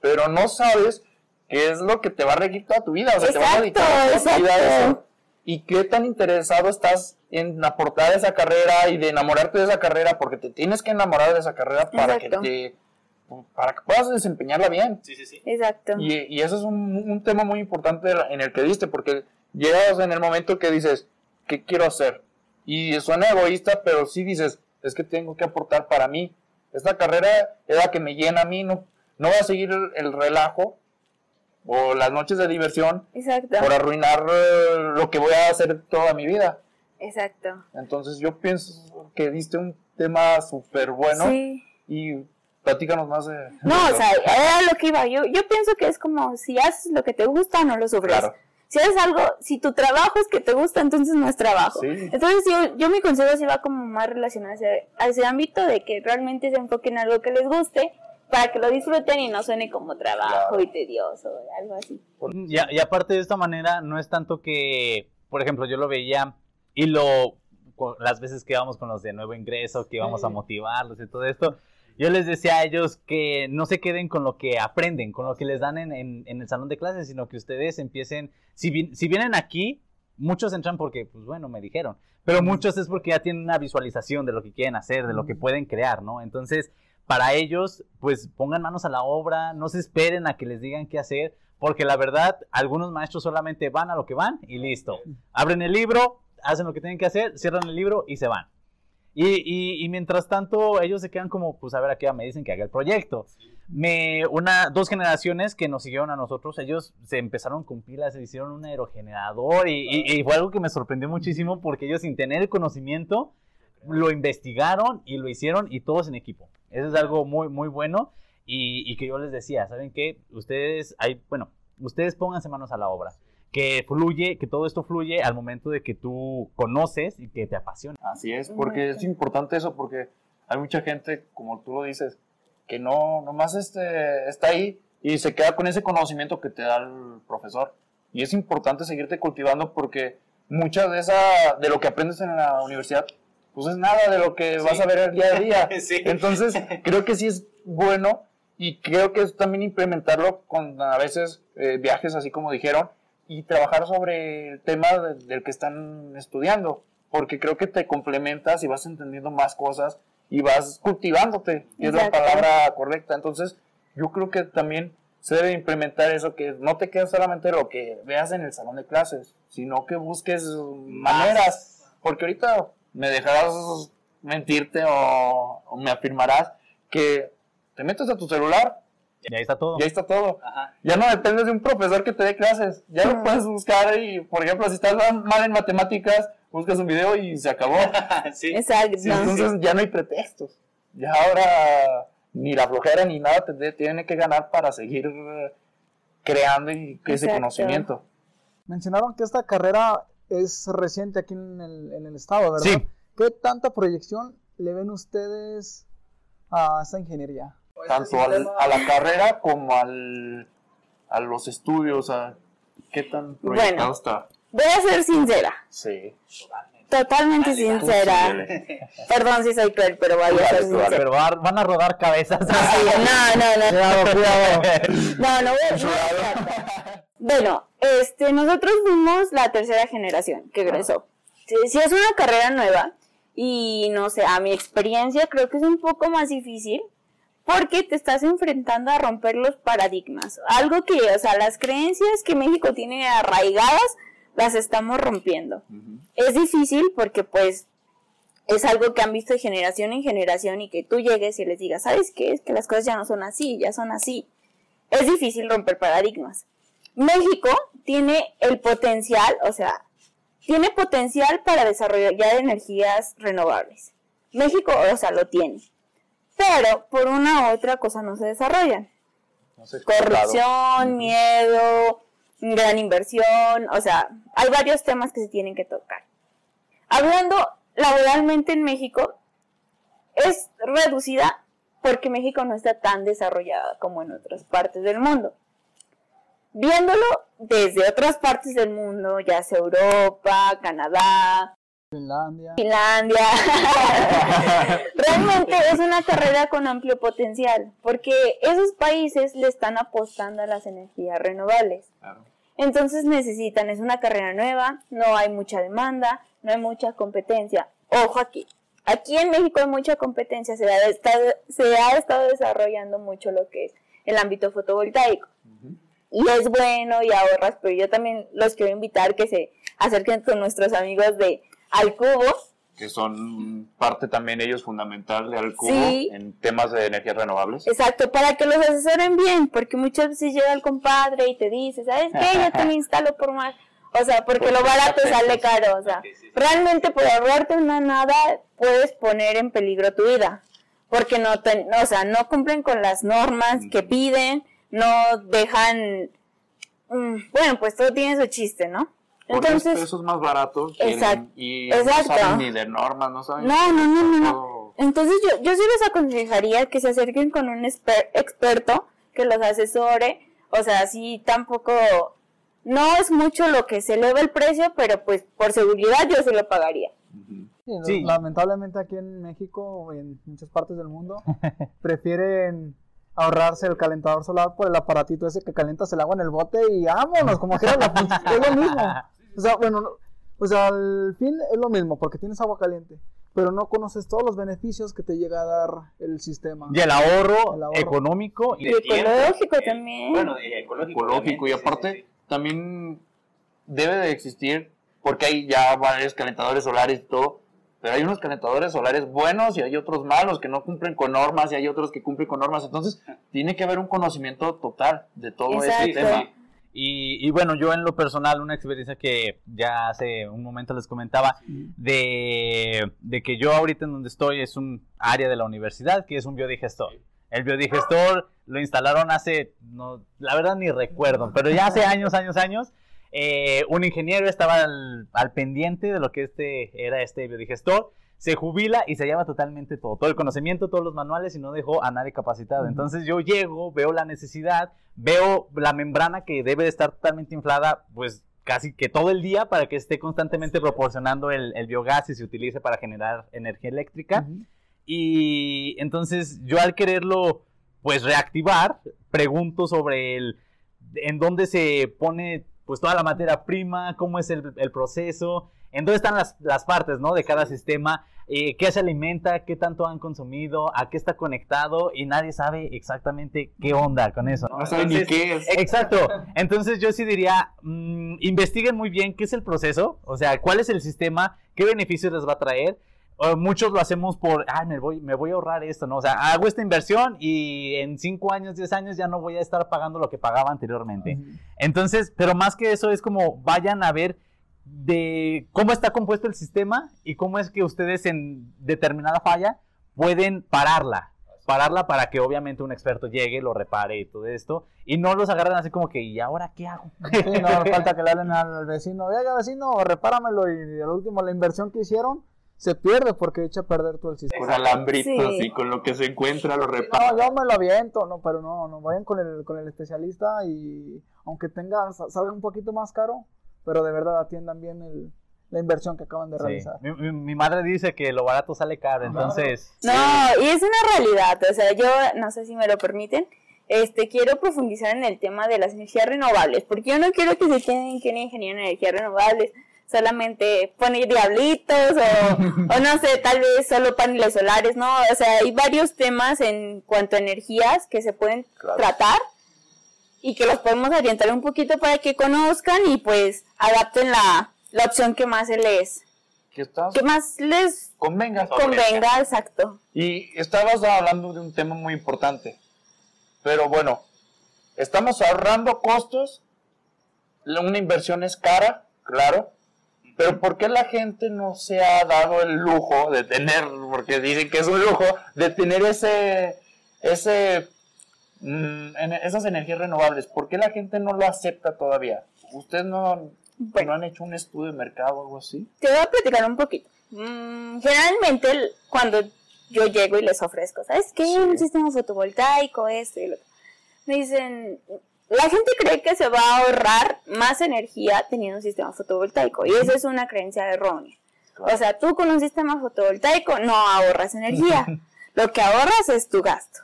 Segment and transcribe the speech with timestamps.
[0.00, 1.02] pero no sabes
[1.48, 3.56] qué es lo que te va a regir toda tu vida, o sea, te vas
[3.56, 4.66] a dedicar Exacto, toda tu vida a eso.
[4.84, 5.06] exacto.
[5.44, 10.18] Y qué tan interesado estás en aportar esa carrera y de enamorarte de esa carrera,
[10.18, 12.40] porque te tienes que enamorar de esa carrera para Exacto.
[12.40, 12.74] que te
[13.54, 15.00] para que puedas desempeñarla bien.
[15.02, 15.42] Sí, sí, sí.
[15.44, 15.94] Exacto.
[15.98, 19.24] Y, y eso es un, un tema muy importante en el que diste, porque
[19.56, 21.06] llegas en el momento que dices,
[21.46, 22.22] ¿qué quiero hacer?
[22.64, 26.34] Y suena egoísta, pero sí dices, es que tengo que aportar para mí.
[26.72, 27.28] Esta carrera
[27.66, 28.84] es la que me llena a mí, no,
[29.18, 30.76] no voy a seguir el, el relajo
[31.66, 33.58] o las noches de diversión Exacto.
[33.60, 36.60] por arruinar eh, lo que voy a hacer toda mi vida.
[37.00, 37.64] Exacto.
[37.74, 41.62] Entonces yo pienso que diste un tema súper bueno Sí.
[41.88, 42.14] y
[42.62, 43.34] platícanos más de...
[43.62, 45.06] No, o sea, era lo que iba.
[45.06, 48.16] Yo, yo pienso que es como si haces lo que te gusta, no lo sufres.
[48.18, 48.34] Claro.
[48.68, 51.80] Si haces algo, si tu trabajo es que te gusta, entonces no es trabajo.
[51.80, 51.86] Sí.
[51.88, 55.64] Entonces yo, yo mi consejo sí va como más relacionado a ese, a ese ámbito
[55.66, 57.92] de que realmente se enfoquen en algo que les guste
[58.30, 60.60] para que lo disfruten y no suene como trabajo Claro.
[60.60, 62.02] y tedioso, algo así.
[62.48, 65.86] Y, a- y aparte de esta manera, no es tanto que, por ejemplo, yo lo
[65.86, 66.34] veía
[66.74, 67.36] y lo,
[68.00, 71.24] las veces que íbamos con los de nuevo ingreso, que íbamos a motivarlos y todo
[71.24, 71.58] esto,
[71.98, 75.34] yo les decía a ellos que no se queden con lo que aprenden, con lo
[75.34, 78.70] que les dan en, en- en el salón de clases, sino que ustedes empiecen, si,
[78.70, 79.82] vi- si vienen aquí,
[80.16, 84.26] muchos entran porque, pues bueno, me dijeron, pero muchos es porque ya tienen una visualización
[84.26, 86.20] de lo que quieren hacer, de lo que pueden crear, ¿no?
[86.22, 86.70] Entonces,
[87.06, 90.86] para ellos, pues pongan manos a la obra, no se esperen a que les digan
[90.88, 94.98] qué hacer, porque la verdad, algunos maestros solamente van a lo que van y listo.
[95.32, 98.46] Abren el libro, hacen lo que tienen que hacer, cierran el libro y se van.
[99.18, 102.44] Y, y- y mientras tanto, ellos se quedan como, pues a ver, aquí me dicen
[102.44, 103.24] que haga el proyecto.
[103.68, 108.22] Me, una, dos generaciones que nos siguieron a nosotros, ellos se empezaron con pilas, se
[108.22, 112.50] hicieron un aerogenerador y, fue algo que me sorprendió muchísimo porque ellos sin tener el
[112.50, 113.32] conocimiento
[113.88, 116.48] lo investigaron y lo hicieron y todos en equipo.
[116.70, 118.12] Eso es algo muy, muy bueno
[118.44, 120.18] y, y que yo les decía, ¿saben qué?
[120.30, 121.48] Ustedes, hay, bueno,
[121.80, 123.12] ustedes pónganse manos a la obra.
[123.52, 127.56] Que fluye, que todo esto fluye al momento de que tú conoces y que te
[127.56, 127.96] apasiona.
[128.02, 130.08] Así es, porque es importante eso, porque
[130.48, 132.18] hay mucha gente, como tú lo dices,
[132.66, 136.78] que no, nomás este, está ahí y se queda con ese conocimiento que te da
[136.78, 137.74] el profesor.
[138.12, 142.62] Y es importante seguirte cultivando porque mucha de esa, de lo que aprendes en la
[142.62, 143.06] universidad,
[143.54, 145.68] pues es nada de lo que vas a ver el día a día.
[145.80, 146.02] Sí.
[146.04, 148.22] Entonces, creo que sí es bueno
[148.58, 152.90] y creo que es también implementarlo con a veces eh, viajes, así como dijeron,
[153.28, 158.62] y trabajar sobre el tema de- del que están estudiando, porque creo que te complementas
[158.62, 159.98] y vas entendiendo más cosas
[160.30, 163.14] y vas cultivándote, que es la palabra correcta.
[163.14, 163.56] Entonces,
[163.94, 168.00] yo creo que también se debe implementar eso, que no te quedes solamente lo que
[168.04, 170.44] veas en el salón de clases, sino que busques
[170.86, 173.90] maneras, porque ahorita me dejarás
[174.22, 176.52] mentirte o, o me afirmarás
[176.90, 177.32] que
[177.74, 178.80] te metes a tu celular
[179.28, 179.76] Y ahí está todo.
[179.78, 180.38] y ahí está todo.
[180.42, 180.74] Ajá.
[180.82, 182.84] Ya no dependes de un profesor que te dé clases.
[182.88, 187.16] Ya lo puedes buscar y, por ejemplo, si estás mal en matemáticas, buscas un video
[187.16, 187.76] y se acabó.
[188.32, 188.54] sí.
[188.54, 188.98] Exacto.
[188.98, 190.58] Sí, entonces ya no hay pretextos.
[190.94, 195.52] Ya ahora ni la flojera ni nada te tiene que ganar para seguir eh,
[196.22, 197.34] creando y ese Exacto.
[197.34, 198.02] conocimiento.
[198.66, 202.66] Mencionaron que esta carrera es reciente aquí en el, en el estado, ¿verdad?
[202.66, 202.86] Sí.
[203.16, 205.86] ¿qué tanta proyección le ven ustedes
[206.50, 207.56] a esta ingeniería?
[207.86, 210.46] Tanto al- a la carrera como al,
[211.08, 212.34] a los estudios, a
[212.92, 213.92] qué tan proyectado Bueno.
[213.92, 214.28] está.
[214.52, 216.14] Voy a ser sincera, Sí.
[216.88, 218.34] totalmente sincera.
[219.08, 220.88] Perdón si soy cruel, pero voy a Dale, ser sincera.
[220.88, 222.40] Pero va- van a rodar cabezas.
[222.48, 223.70] Sí, no, no, no.
[224.12, 224.62] Cuidado, cuidado.
[225.18, 225.94] No, no voy a- no voy
[226.24, 231.06] a- Bueno, este, nosotros fuimos la tercera generación que egresó.
[231.46, 232.92] Si, si es una carrera nueva
[233.34, 236.82] y no sé, a mi experiencia creo que es un poco más difícil
[237.46, 240.40] porque te estás enfrentando a romper los paradigmas.
[240.48, 243.96] Algo que, o sea, las creencias que México tiene arraigadas
[244.34, 245.62] las estamos rompiendo.
[246.16, 247.68] Es difícil porque pues
[248.48, 251.60] es algo que han visto de generación en generación y que tú llegues y les
[251.60, 252.32] digas, ¿sabes qué?
[252.32, 254.26] Es que las cosas ya no son así, ya son así.
[254.90, 256.46] Es difícil romper paradigmas.
[256.96, 257.48] México
[257.84, 259.84] tiene el potencial, o sea,
[260.40, 263.92] tiene potencial para desarrollar energías renovables.
[264.32, 265.60] México, o sea, lo tiene.
[266.36, 268.90] Pero por una u otra cosa no se desarrollan
[269.56, 272.02] No corrupción, miedo,
[272.40, 276.04] gran inversión, o sea, hay varios temas que se tienen que tocar.
[276.88, 277.36] Hablando
[277.74, 279.14] laboralmente en México,
[280.14, 281.44] es reducida
[281.82, 285.34] porque México no está tan desarrollada como en otras partes del mundo.
[286.52, 287.04] Viéndolo
[287.38, 291.56] desde otras partes del mundo, ya sea Europa, Canadá,
[291.96, 292.54] Finlandia.
[292.56, 293.16] Finlandia.
[294.94, 300.66] Realmente es una carrera con amplio potencial, porque esos países le están apostando a las
[300.66, 301.86] energías renovables.
[302.00, 302.20] Claro.
[302.58, 307.68] Entonces necesitan, es una carrera nueva, no hay mucha demanda, no hay mucha competencia.
[307.88, 308.46] Ojo aquí,
[308.84, 313.48] aquí en México hay mucha competencia, se ha estado, se ha estado desarrollando mucho lo
[313.48, 315.28] que es el ámbito fotovoltaico.
[316.10, 320.38] Y es bueno y ahorras, pero yo también los quiero invitar que se acerquen con
[320.38, 321.42] nuestros amigos de
[321.78, 322.24] Al Cubo,
[322.76, 326.10] Que son parte también ellos fundamental de Alcubo Sí.
[326.12, 327.66] en temas de energías renovables.
[327.66, 331.84] Exacto, para que los asesoren bien, porque muchas veces llega el compadre y te dice,
[331.84, 332.38] ¿sabes qué?
[332.38, 333.54] Yo te lo instalo por más.
[333.98, 335.78] O sea, porque Por lo barato 30 sale caro.
[335.78, 336.02] O sea,
[336.34, 338.14] realmente por ahorrarte una nada
[338.56, 340.42] puedes poner en peligro tu vida.
[340.90, 344.84] Porque no, te- no, o sea, no cumplen con las normas que piden, no
[345.24, 346.10] dejan.
[346.90, 348.92] mm, bueno, pues todo tiene su chiste, ¿no?
[349.26, 352.12] Por Entonces, 10 pesos más baratos quieren- Exacto, y exacto.
[352.12, 353.46] no saben ni de normas, no saben.
[353.46, 354.74] No, no, no, no.
[354.78, 359.38] Entonces yo, yo sí les aconsejaría que se acerquen con un exper- experto que los
[359.38, 360.20] asesore.
[360.50, 361.72] O sea, sí, tampoco,
[362.64, 366.32] no es mucho lo que se eleva el precio, pero pues por seguridad yo se
[366.32, 366.90] lo pagaría.
[367.14, 367.46] Ujú.
[367.64, 368.02] Sí, Sí.
[368.04, 371.22] Lamentablemente aquí en México o en muchas partes del mundo
[371.82, 372.76] prefieren
[373.16, 376.58] ahorrarse el calentador solar por el aparatito ese que calientas el agua en el bote
[376.70, 377.92] y vámonos, como que la
[378.32, 378.82] es lo mismo.
[379.36, 379.90] O sea, bueno, no-
[380.38, 382.98] o sea, al fin es lo mismo porque tienes agua caliente,
[383.34, 386.68] pero no conoces todos los beneficios que te llega a dar el sistema.
[386.74, 387.78] Y el ahorro, El ahorro.
[387.80, 390.12] económico Y ecológico también.
[390.12, 391.00] Bueno, y ecológico.
[391.06, 393.00] ecológico y aparte sí, sí, también
[393.66, 394.70] debe de existir
[395.02, 397.40] porque hay ya varios calentadores solares y todo
[397.80, 401.52] pero hay unos calentadores solares buenos y hay otros malos que no cumplen con normas
[401.52, 405.32] y hay otros que cumplen con normas entonces tiene que haber un conocimiento total de
[405.32, 405.94] todo este Exacto.
[405.94, 406.30] tema
[406.78, 410.86] Y, y bueno, yo en lo personal, una experiencia que ya hace un momento les
[410.86, 416.04] comentaba, de, de que yo ahorita en donde estoy es un área de la universidad
[416.04, 416.92] que es un biodigestor.
[417.30, 422.36] El biodigestor lo instalaron hace, no, la verdad ni recuerdo, pero ya hace años, años,
[422.36, 422.72] años.
[423.18, 427.90] Eh, un ingeniero estaba al, al pendiente de lo que este era este biodigestor.
[428.18, 431.52] Se jubila y se lleva totalmente todo, todo el conocimiento, todos los manuales y no
[431.52, 432.66] dejó a nadie capacitado.
[432.66, 437.86] Entonces yo llego, veo la necesidad, veo la membrana que debe de estar totalmente inflada,
[437.94, 442.14] pues casi que todo el día para que esté constantemente proporcionando el, el biogás y
[442.14, 444.26] se utilice para generar energía eléctrica.
[444.84, 447.46] Y entonces yo al quererlo
[447.80, 450.38] pues reactivar, pregunto sobre el
[450.96, 455.84] en dónde se pone pues toda la materia prima, cómo es el, el proceso, en
[455.84, 457.14] dónde están las, las partes, ¿no?
[457.14, 461.92] De cada sistema, eh, qué se alimenta, qué tanto han consumido, a qué está conectado
[461.94, 464.58] y nadie sabe exactamente qué onda con eso, ¿no?
[464.58, 465.96] no saben ni qué es Exacto.
[466.34, 470.58] Entonces yo sí diría, mm, investiguen muy bien qué es el proceso, o sea, cuál
[470.58, 472.78] es el sistema, qué beneficios les va a traer.
[473.36, 475.96] Muchos lo hacemos por, ah, me voy, me voy a ahorrar esto, ¿no?
[475.96, 479.40] O sea, hago esta inversión y en 5 años, 10 años ya no voy a
[479.40, 481.18] estar pagando lo que pagaba anteriormente.
[481.58, 484.18] Entonces, pero más que eso es como vayan a ver
[484.66, 489.60] de cómo está compuesto el sistema y cómo es que ustedes en determinada falla
[489.94, 491.12] pueden pararla.
[491.46, 494.66] Pararla para que obviamente un experto llegue, lo repare y todo esto.
[494.84, 496.90] Y no los agarren así como que, ¿y ahora qué hago?
[497.12, 501.30] Sí, no falta que le hablen al vecino, oiga vecino, repáramelo y al último la
[501.30, 502.24] inversión que hicieron
[502.56, 504.44] se pierde porque echa a perder todo el sistema.
[504.46, 505.46] Con alambritos Sí.
[505.46, 507.12] y con lo que se encuentra lo repara.
[507.12, 510.44] No, yo me lo aviento, no, pero no, no, vayan con el, con el especialista
[510.46, 513.26] y aunque tenga, sa- salga un poquito más caro,
[513.64, 515.12] pero de verdad atiendan bien el,
[515.50, 516.44] la inversión que acaban de Sí.
[516.44, 516.78] realizar.
[516.80, 519.72] Mi, mi- mi madre dice que lo barato sale caro, entonces...
[519.82, 519.92] No,
[520.42, 523.26] y es una realidad, o sea, yo no sé si me lo permiten,
[523.68, 527.46] este, quiero profundizar en el tema de las energías renovables, porque yo no quiero que
[527.48, 529.52] se queden que un ingeniero en energías renovables
[529.90, 532.42] solamente pone diablitos o,
[532.76, 536.80] o no sé, tal vez solo paneles solares, no, o sea, hay varios temas en
[536.82, 538.76] cuanto a energías que se pueden Claro.
[538.76, 539.18] tratar
[540.22, 544.84] y que los podemos orientar un poquito para que conozcan y pues adapten la, la
[544.84, 546.02] opción que más se les,
[546.52, 548.48] Que estás que más les convenga.
[548.48, 549.78] convenga, exacto.
[549.94, 552.58] Y estabas hablando de un tema muy importante.
[553.44, 554.02] Pero bueno,
[554.76, 556.42] estamos ahorrando costos.
[557.44, 559.52] Una inversión es cara, claro.
[560.16, 564.48] Pero ¿por qué la gente no se ha dado el lujo de tener, porque dicen
[564.50, 566.56] que es un lujo, de tener ese,
[567.02, 567.68] ese,
[568.40, 570.26] mm, esas energías renovables?
[570.26, 572.24] ¿Por qué la gente no lo acepta todavía?
[572.52, 573.88] ¿Ustedes no, Bueno.
[573.88, 575.68] no han hecho un estudio de mercado o algo así?
[575.80, 576.88] Te voy a platicar un poquito.
[577.10, 579.20] Mm, generalmente cuando
[579.68, 581.24] yo llego y les ofrezco, ¿sabes qué?
[581.26, 581.36] Sí.
[581.36, 583.46] Un sistema fotovoltaico, esto y lo otro.
[584.06, 584.80] Me dicen,
[585.28, 589.70] la gente cree que se va a ahorrar más energía teniendo un sistema fotovoltaico y
[589.74, 591.16] esa es una creencia errónea.
[591.58, 594.86] O sea, tú con un sistema fotovoltaico no ahorras energía.
[595.34, 596.80] Lo que ahorras es tu gasto.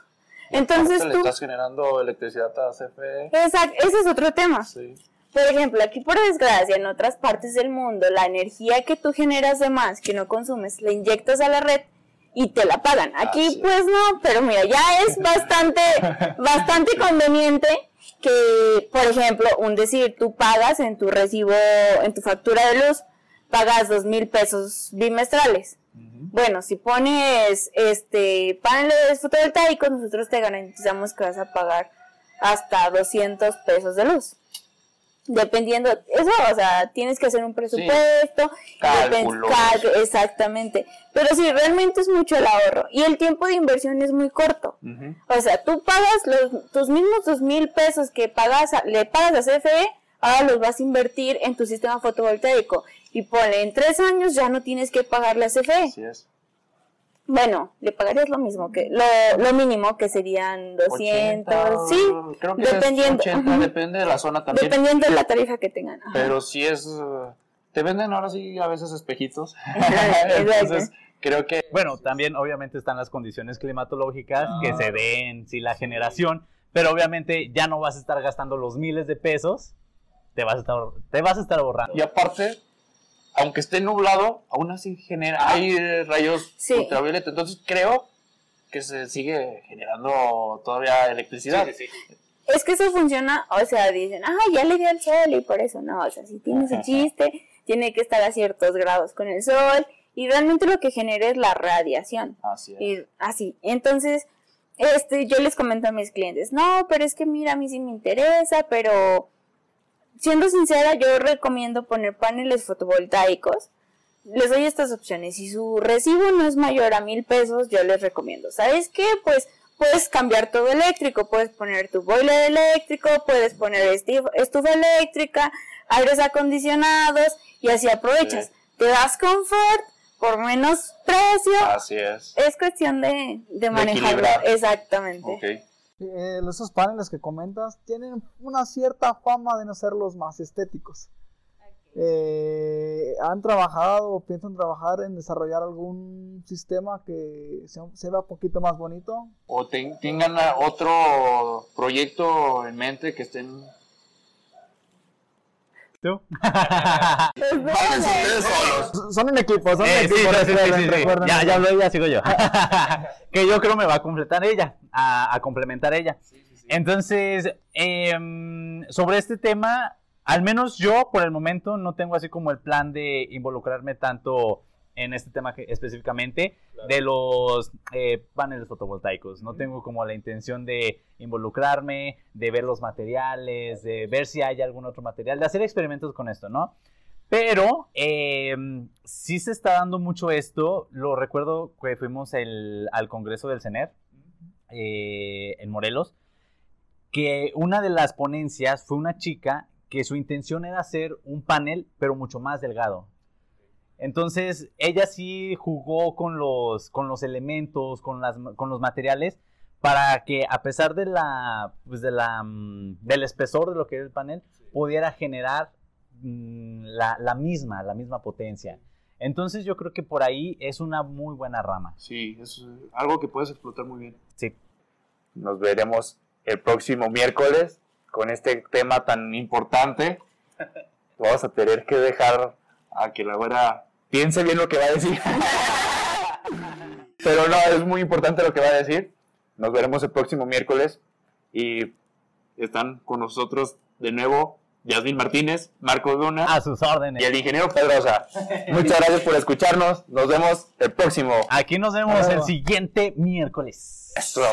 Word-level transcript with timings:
Entonces 0.51 0.97
Aparte, 0.97 1.07
le 1.07 1.13
tú... 1.13 1.19
estás 1.19 1.39
generando 1.39 2.01
electricidad 2.01 2.51
a 2.59 2.71
CFE. 2.71 3.25
Exacto, 3.31 3.75
ese 3.79 3.99
es 3.99 4.07
otro 4.07 4.31
tema. 4.33 4.63
Sí. 4.63 4.95
Por 5.31 5.41
ejemplo, 5.43 5.81
aquí 5.83 6.01
por 6.01 6.19
desgracia, 6.19 6.75
en 6.75 6.85
otras 6.85 7.15
partes 7.15 7.55
del 7.55 7.69
mundo, 7.69 8.07
la 8.11 8.25
energía 8.25 8.83
que 8.83 8.95
tú 8.95 9.13
generas 9.13 9.57
de 9.59 9.71
más, 9.71 9.99
que 9.99 10.13
no 10.13 10.27
consumes, 10.27 10.81
la 10.81 10.91
inyectas 10.91 11.41
a 11.41 11.49
la 11.49 11.59
red 11.59 11.81
y 12.35 12.49
te 12.49 12.65
la 12.65 12.83
pagan. 12.83 13.13
Aquí 13.15 13.59
pues 13.61 13.85
no, 13.85 14.19
pero 14.21 14.43
mira, 14.43 14.63
ya 14.65 15.01
es 15.07 15.17
bastante, 15.17 15.81
bastante 16.37 16.97
conveniente 16.97 17.67
que, 18.21 18.89
por 18.91 19.05
ejemplo, 19.05 19.47
un 19.57 19.75
decir, 19.75 20.15
tú 20.17 20.35
pagas 20.35 20.79
en 20.79 20.97
tu 20.97 21.09
recibo, 21.09 21.51
en 22.01 22.13
tu 22.13 22.21
factura 22.21 22.69
de 22.69 22.87
luz, 22.87 23.03
pagas 23.49 23.89
dos 23.89 24.05
mil 24.05 24.27
pesos 24.27 24.89
bimestrales. 24.91 25.77
Bueno, 25.93 26.61
si 26.63 26.75
pones 26.75 27.69
este 27.73 28.59
paneles 28.63 29.19
fotovoltaicos, 29.21 29.91
nosotros 29.91 30.29
te 30.29 30.39
garantizamos 30.39 31.13
que 31.13 31.23
vas 31.23 31.37
a 31.37 31.53
pagar 31.53 31.91
hasta 32.39 32.89
200 32.89 33.55
pesos 33.65 33.95
de 33.95 34.05
luz. 34.05 34.37
Dependiendo, 35.25 35.89
eso, 35.89 36.29
o 36.51 36.55
sea, 36.55 36.91
tienes 36.93 37.17
que 37.17 37.27
hacer 37.27 37.45
un 37.45 37.53
presupuesto, 37.53 38.51
cal- 39.49 39.91
exactamente. 40.01 40.85
Pero 41.13 41.33
sí, 41.35 41.49
realmente 41.51 42.01
es 42.01 42.09
mucho 42.09 42.35
el 42.35 42.45
ahorro 42.45 42.87
y 42.91 43.03
el 43.03 43.17
tiempo 43.17 43.47
de 43.47 43.53
inversión 43.53 44.01
es 44.01 44.11
muy 44.11 44.29
corto. 44.29 44.77
O 45.29 45.41
sea, 45.41 45.63
tú 45.63 45.81
pagas 45.83 46.21
los, 46.25 46.71
tus 46.71 46.89
mismos 46.89 47.23
dos 47.25 47.41
mil 47.41 47.69
pesos 47.69 48.11
que 48.11 48.27
pagas 48.27 48.73
a- 48.73 48.83
le 48.85 49.05
pagas 49.05 49.47
a 49.47 49.59
CFE, 49.59 49.87
ahora 50.19 50.43
los 50.47 50.59
vas 50.59 50.79
a 50.79 50.83
invertir 50.83 51.37
en 51.41 51.55
tu 51.55 51.65
sistema 51.65 52.01
fotovoltaico. 52.01 52.83
Y 53.13 53.21
ponle, 53.21 53.61
en 53.61 53.73
tres 53.73 53.99
años 54.01 54.33
ya 54.35 54.49
no 54.49 54.61
tienes 54.61 54.91
que 54.91 55.03
pagarle 55.03 55.45
a 55.45 55.49
CFE. 55.49 55.83
Así 55.83 56.03
es. 56.03 56.27
Bueno, 57.25 57.73
le 57.79 57.91
pagarías 57.93 58.27
lo 58.27 58.37
mismo 58.37 58.71
que, 58.71 58.89
lo, 58.89 59.03
lo 59.37 59.53
mínimo 59.53 59.97
que 59.97 60.09
serían 60.09 60.75
200, 60.75 61.55
80, 61.55 61.77
sí, 61.87 61.95
creo 62.39 62.55
que 62.57 62.63
es 62.63 62.71
dependiendo, 62.73 63.21
80, 63.21 63.39
ajá. 63.39 63.57
depende 63.59 63.99
de 63.99 64.05
la 64.05 64.17
zona 64.17 64.43
también. 64.43 64.69
dependiendo 64.69 65.07
de 65.07 65.15
la 65.15 65.23
tarifa 65.23 65.57
que 65.57 65.69
tengan. 65.69 66.01
ajá. 66.01 66.11
Pero 66.13 66.41
sí 66.41 66.65
es. 66.65 66.85
uh, 66.85 67.33
Te 67.71 67.81
venden 67.81 68.11
ahora 68.11 68.29
sí 68.29 68.59
a 68.59 68.67
veces 68.67 68.91
espejitos. 68.91 69.55
Entonces, 70.37 70.91
creo 71.21 71.47
que. 71.47 71.63
Bueno, 71.71 71.97
también 71.97 72.35
obviamente 72.35 72.77
están 72.77 72.97
las 72.97 73.09
condiciones 73.09 73.57
climatológicas 73.57 74.49
que 74.61 74.73
se 74.75 74.91
den, 74.91 75.47
sí, 75.47 75.61
la 75.61 75.75
generación, 75.75 76.45
pero 76.73 76.91
obviamente 76.91 77.51
ya 77.53 77.67
no 77.67 77.79
vas 77.79 77.95
a 77.95 77.99
estar 77.99 78.21
gastando 78.21 78.57
los 78.57 78.77
miles 78.77 79.07
de 79.07 79.15
pesos, 79.15 79.75
te 80.35 80.43
vas 80.43 80.55
a 80.55 80.59
estar, 80.59 80.77
te 81.09 81.21
vas 81.21 81.37
a 81.37 81.41
estar 81.41 81.59
ahorrando. 81.59 81.93
Y 81.95 82.01
aparte, 82.01 82.57
aunque 83.33 83.59
esté 83.61 83.81
nublado, 83.81 84.43
aún 84.49 84.71
así 84.71 84.95
genera. 84.97 85.49
Hay 85.49 85.77
rayos 86.03 86.53
Sí. 86.57 86.73
ultravioleta. 86.73 87.29
Entonces, 87.31 87.59
creo 87.65 88.07
que 88.71 88.81
se 88.81 89.07
sigue 89.09 89.61
generando 89.67 90.61
todavía 90.65 91.07
electricidad. 91.07 91.67
Es 92.47 92.63
que 92.63 92.71
eso 92.73 92.91
funciona, 92.91 93.45
o 93.49 93.65
sea, 93.65 93.91
dicen, 93.91 94.23
ah, 94.25 94.35
ya 94.53 94.63
le 94.65 94.77
dio 94.77 94.89
el 94.89 94.99
sol 95.01 95.29
y 95.33 95.41
por 95.41 95.61
eso 95.61 95.81
no, 95.81 96.01
o 96.05 96.11
sea, 96.11 96.25
si 96.25 96.39
tiene 96.39 96.67
su 96.67 96.81
chiste, 96.81 97.47
tiene 97.65 97.93
que 97.93 98.01
estar 98.01 98.21
a 98.21 98.31
ciertos 98.31 98.73
grados 98.75 99.13
con 99.13 99.27
el 99.27 99.41
sol 99.43 99.85
y 100.15 100.27
realmente 100.27 100.65
lo 100.65 100.79
que 100.79 100.91
genera 100.91 101.27
es 101.29 101.37
la 101.37 101.53
radiación. 101.53 102.35
Así 102.41 102.73
es. 102.75 102.81
Y 102.81 103.05
así. 103.17 103.55
Entonces, 103.61 104.27
este, 104.77 105.25
yo 105.27 105.37
les 105.39 105.55
comento 105.55 105.87
a 105.87 105.91
mis 105.91 106.11
clientes, 106.11 106.51
no, 106.51 106.85
pero 106.89 107.05
es 107.05 107.15
que 107.15 107.25
mira, 107.25 107.53
a 107.53 107.55
mí 107.55 107.69
sí 107.69 107.79
me 107.79 107.91
interesa, 107.91 108.63
pero 108.69 109.29
siendo 110.23 110.49
sincera, 110.49 110.93
yo 110.93 111.19
recomiendo 111.19 111.83
poner 111.83 112.15
paneles 112.15 112.63
fotovoltaicos. 112.63 113.69
Les 114.23 114.49
doy 114.49 114.63
estas 114.63 114.93
opciones. 114.93 115.35
Si 115.35 115.51
su 115.51 115.81
recibo 115.81 116.31
no 116.31 116.47
es 116.47 116.55
mayor 116.55 116.93
a 116.93 117.01
mil 117.01 117.25
pesos, 117.25 117.67
yo 117.67 117.83
les 117.83 117.99
recomiendo. 117.99 118.49
¿Sabes 118.49 118.87
qué? 118.87 119.05
Pues 119.25 119.49
puedes 119.77 120.07
cambiar 120.07 120.49
todo 120.49 120.69
eléctrico, 120.69 121.25
puedes 121.25 121.49
poner 121.49 121.89
tu 121.89 122.03
boiler 122.03 122.51
eléctrico, 122.51 123.09
puedes 123.25 123.53
poner 123.53 123.93
estufa 123.93 124.71
eléctrica, 124.71 125.51
aires 125.89 126.19
acondicionados 126.19 127.35
y 127.59 127.69
así 127.69 127.89
aprovechas. 127.89 128.45
Sí. 128.45 128.51
Te 128.77 128.85
das 128.85 129.17
confort 129.17 129.83
por 130.19 130.37
menos 130.37 130.93
precio. 131.05 131.65
Así 131.65 131.95
es. 131.97 132.33
Es 132.37 132.55
cuestión 132.55 133.01
de, 133.01 133.41
de 133.49 133.69
manejarlo. 133.69 134.07
equilibrar. 134.07 134.47
Exactamente. 134.47 135.65
Eh, 136.05 136.39
esos 136.49 136.71
paneles 136.71 137.09
que 137.09 137.19
comentas 137.19 137.77
tienen 137.85 138.23
una 138.39 138.65
cierta 138.65 139.13
fama 139.15 139.57
de 139.57 139.65
no 139.65 139.73
ser 139.75 139.93
los 139.93 140.15
más 140.15 140.39
estéticos. 140.39 141.09
Eh, 141.95 143.13
¿Han 143.21 143.41
trabajado 143.41 144.13
o 144.13 144.19
piensan 144.21 144.55
trabajar 144.55 145.01
en 145.01 145.15
desarrollar 145.15 145.61
algún 145.61 146.43
sistema 146.47 147.03
que 147.05 147.61
se, 147.67 147.79
se 147.93 148.09
vea 148.09 148.21
un 148.21 148.25
poquito 148.27 148.59
más 148.61 148.75
bonito? 148.77 149.27
O 149.45 149.67
ten- 149.67 149.99
tengan 149.99 150.35
otro 150.65 151.67
proyecto 151.75 152.65
en 152.65 152.75
mente 152.75 153.13
que 153.13 153.23
estén. 153.23 153.63
¿Tú? 156.03 156.21
Son 159.11 159.29
en 159.29 159.37
equipo, 159.37 159.71
son 159.71 159.85
en 159.85 160.05
Eh, 160.05 160.07
sí, 160.09 160.13
equipo. 160.15 160.33
sí, 160.33 160.51
sí, 160.51 160.89
sí, 160.89 161.05
Ya, 161.27 161.43
ya 161.45 161.55
ella, 161.55 161.89
sigo 161.89 162.07
yo. 162.07 162.21
que 163.31 163.47
yo 163.47 163.61
creo 163.61 163.77
me 163.77 163.85
va 163.85 163.95
a 163.95 164.01
completar 164.01 164.43
ella, 164.43 164.75
a, 164.91 165.33
a 165.33 165.39
complementar 165.39 165.93
ella. 165.93 166.17
Entonces, 166.67 167.55
em, 167.73 168.83
sobre 168.89 169.17
este 169.17 169.37
tema, 169.37 169.95
al 170.25 170.41
menos 170.41 170.77
yo 170.77 171.09
por 171.11 171.23
el 171.23 171.31
momento 171.31 171.77
no 171.77 171.95
tengo 171.95 172.15
así 172.15 172.27
como 172.27 172.51
el 172.51 172.59
plan 172.59 172.91
de 172.91 173.25
involucrarme 173.31 173.95
tanto 173.95 174.63
en 174.95 175.13
este 175.13 175.31
tema 175.31 175.55
que- 175.55 175.65
específicamente 175.69 176.57
de 176.87 177.01
los 177.01 177.71
eh, 177.93 178.25
paneles 178.33 178.67
fotovoltaicos. 178.67 179.41
No 179.41 179.55
tengo 179.55 179.81
como 179.81 180.05
la 180.05 180.13
intención 180.13 180.65
de 180.65 181.01
involucrarme, 181.17 182.17
de 182.33 182.51
ver 182.51 182.63
los 182.63 182.81
materiales, 182.81 183.83
de 183.83 184.07
ver 184.07 184.25
si 184.27 184.41
hay 184.41 184.61
algún 184.61 184.85
otro 184.85 185.01
material, 185.01 185.39
de 185.39 185.45
hacer 185.45 185.61
experimentos 185.61 186.13
con 186.13 186.29
esto, 186.29 186.49
¿no? 186.49 186.75
Pero 187.29 187.89
eh, 187.95 188.55
sí 189.03 189.39
se 189.39 189.51
está 189.51 189.73
dando 189.73 189.97
mucho 189.97 190.29
esto. 190.29 190.87
Lo 190.91 191.15
recuerdo 191.15 191.73
que 191.81 191.95
fuimos 191.95 192.33
el- 192.35 192.87
al 192.91 193.07
Congreso 193.07 193.47
del 193.47 193.61
CENER 193.61 193.91
eh, 194.69 195.55
en 195.59 195.69
Morelos, 195.69 196.15
que 197.11 197.51
una 197.55 197.81
de 197.81 197.89
las 197.89 198.13
ponencias 198.13 198.85
fue 198.85 198.97
una 198.97 199.17
chica 199.17 199.67
que 199.89 200.03
su 200.03 200.15
intención 200.15 200.65
era 200.65 200.79
hacer 200.79 201.15
un 201.23 201.41
panel, 201.43 201.87
pero 201.99 202.15
mucho 202.15 202.39
más 202.39 202.61
delgado. 202.61 203.07
Entonces, 204.03 204.69
ella 204.79 205.05
sí 205.05 205.55
jugó 205.57 206.13
con 206.17 206.37
los, 206.37 206.89
con 206.89 207.07
los 207.07 207.23
elementos, 207.23 208.01
con, 208.01 208.19
las, 208.19 208.37
con 208.57 208.67
los 208.69 208.81
materiales, 208.81 209.39
para 209.79 210.25
que 210.25 210.45
a 210.49 210.61
pesar 210.61 210.93
de 210.93 211.05
la, 211.05 211.73
pues 211.87 212.01
de 212.01 212.11
la, 212.11 212.43
mm, 212.43 212.97
del 212.99 213.23
espesor 213.23 213.69
de 213.69 213.75
lo 213.75 213.87
que 213.87 213.95
era 213.95 214.03
el 214.03 214.11
panel, 214.11 214.43
pudiera 214.73 215.13
generar 215.13 215.71
mm, 216.21 216.83
la, 216.83 217.15
la 217.17 217.33
misma, 217.33 217.81
la 217.81 217.93
misma 217.93 218.21
potencia. 218.21 218.77
Entonces 219.19 219.63
yo 219.63 219.77
creo 219.77 219.93
que 219.93 220.03
por 220.03 220.21
ahí 220.21 220.57
es 220.59 220.81
una 220.81 221.01
muy 221.01 221.37
buena 221.37 221.61
rama. 221.61 221.93
Sí, 221.95 222.37
es 222.41 222.67
algo 222.91 223.21
que 223.21 223.29
puedes 223.29 223.51
explotar 223.51 223.85
muy 223.85 224.01
bien. 224.01 224.17
Sí. 224.35 224.53
Nos 225.33 225.61
veremos 225.61 226.19
el 226.43 226.59
próximo 226.59 227.09
miércoles 227.09 227.79
con 228.11 228.29
este 228.29 228.65
tema 228.69 229.05
tan 229.05 229.33
importante. 229.33 230.19
Vamos 231.17 231.45
a 231.45 231.47
tener 231.47 231.85
que 231.85 231.95
dejar 231.95 232.57
a 232.91 233.13
que 233.13 233.23
la 233.23 233.37
güera 233.37 233.85
piense 234.13 234.43
bien 234.43 234.57
lo 234.59 234.69
que 234.69 234.77
va 234.77 234.85
a 234.85 234.91
decir. 234.91 235.19
Pero 237.17 237.47
no, 237.47 237.55
es 237.55 237.83
muy 237.83 237.99
importante 237.99 238.43
lo 238.43 238.53
que 238.53 238.59
va 238.59 238.67
a 238.67 238.73
decir. 238.73 239.11
Nos 239.57 239.71
veremos 239.71 240.03
el 240.03 240.11
próximo 240.11 240.45
miércoles 240.45 240.99
y 241.51 241.93
están 242.55 242.99
con 243.05 243.19
nosotros 243.21 243.77
de 243.97 244.11
nuevo 244.11 244.59
Yasmin 244.83 245.17
Martínez, 245.17 245.71
Marcos 245.79 246.17
Luna 246.17 246.45
A 246.45 246.61
sus 246.61 246.79
órdenes. 246.83 247.23
y 247.23 247.25
el 247.25 247.35
ingeniero 247.35 247.69
Pedrosa. 247.69 248.27
Muchas 248.67 248.99
gracias 248.99 249.21
por 249.21 249.33
escucharnos. 249.33 250.07
Nos 250.09 250.27
vemos 250.27 250.67
el 250.77 250.91
próximo. 250.91 251.33
Aquí 251.49 251.79
nos 251.79 251.95
vemos 251.95 252.27
el 252.27 252.43
siguiente 252.43 253.15
miércoles. 253.17 254.13
Eso. 254.15 254.43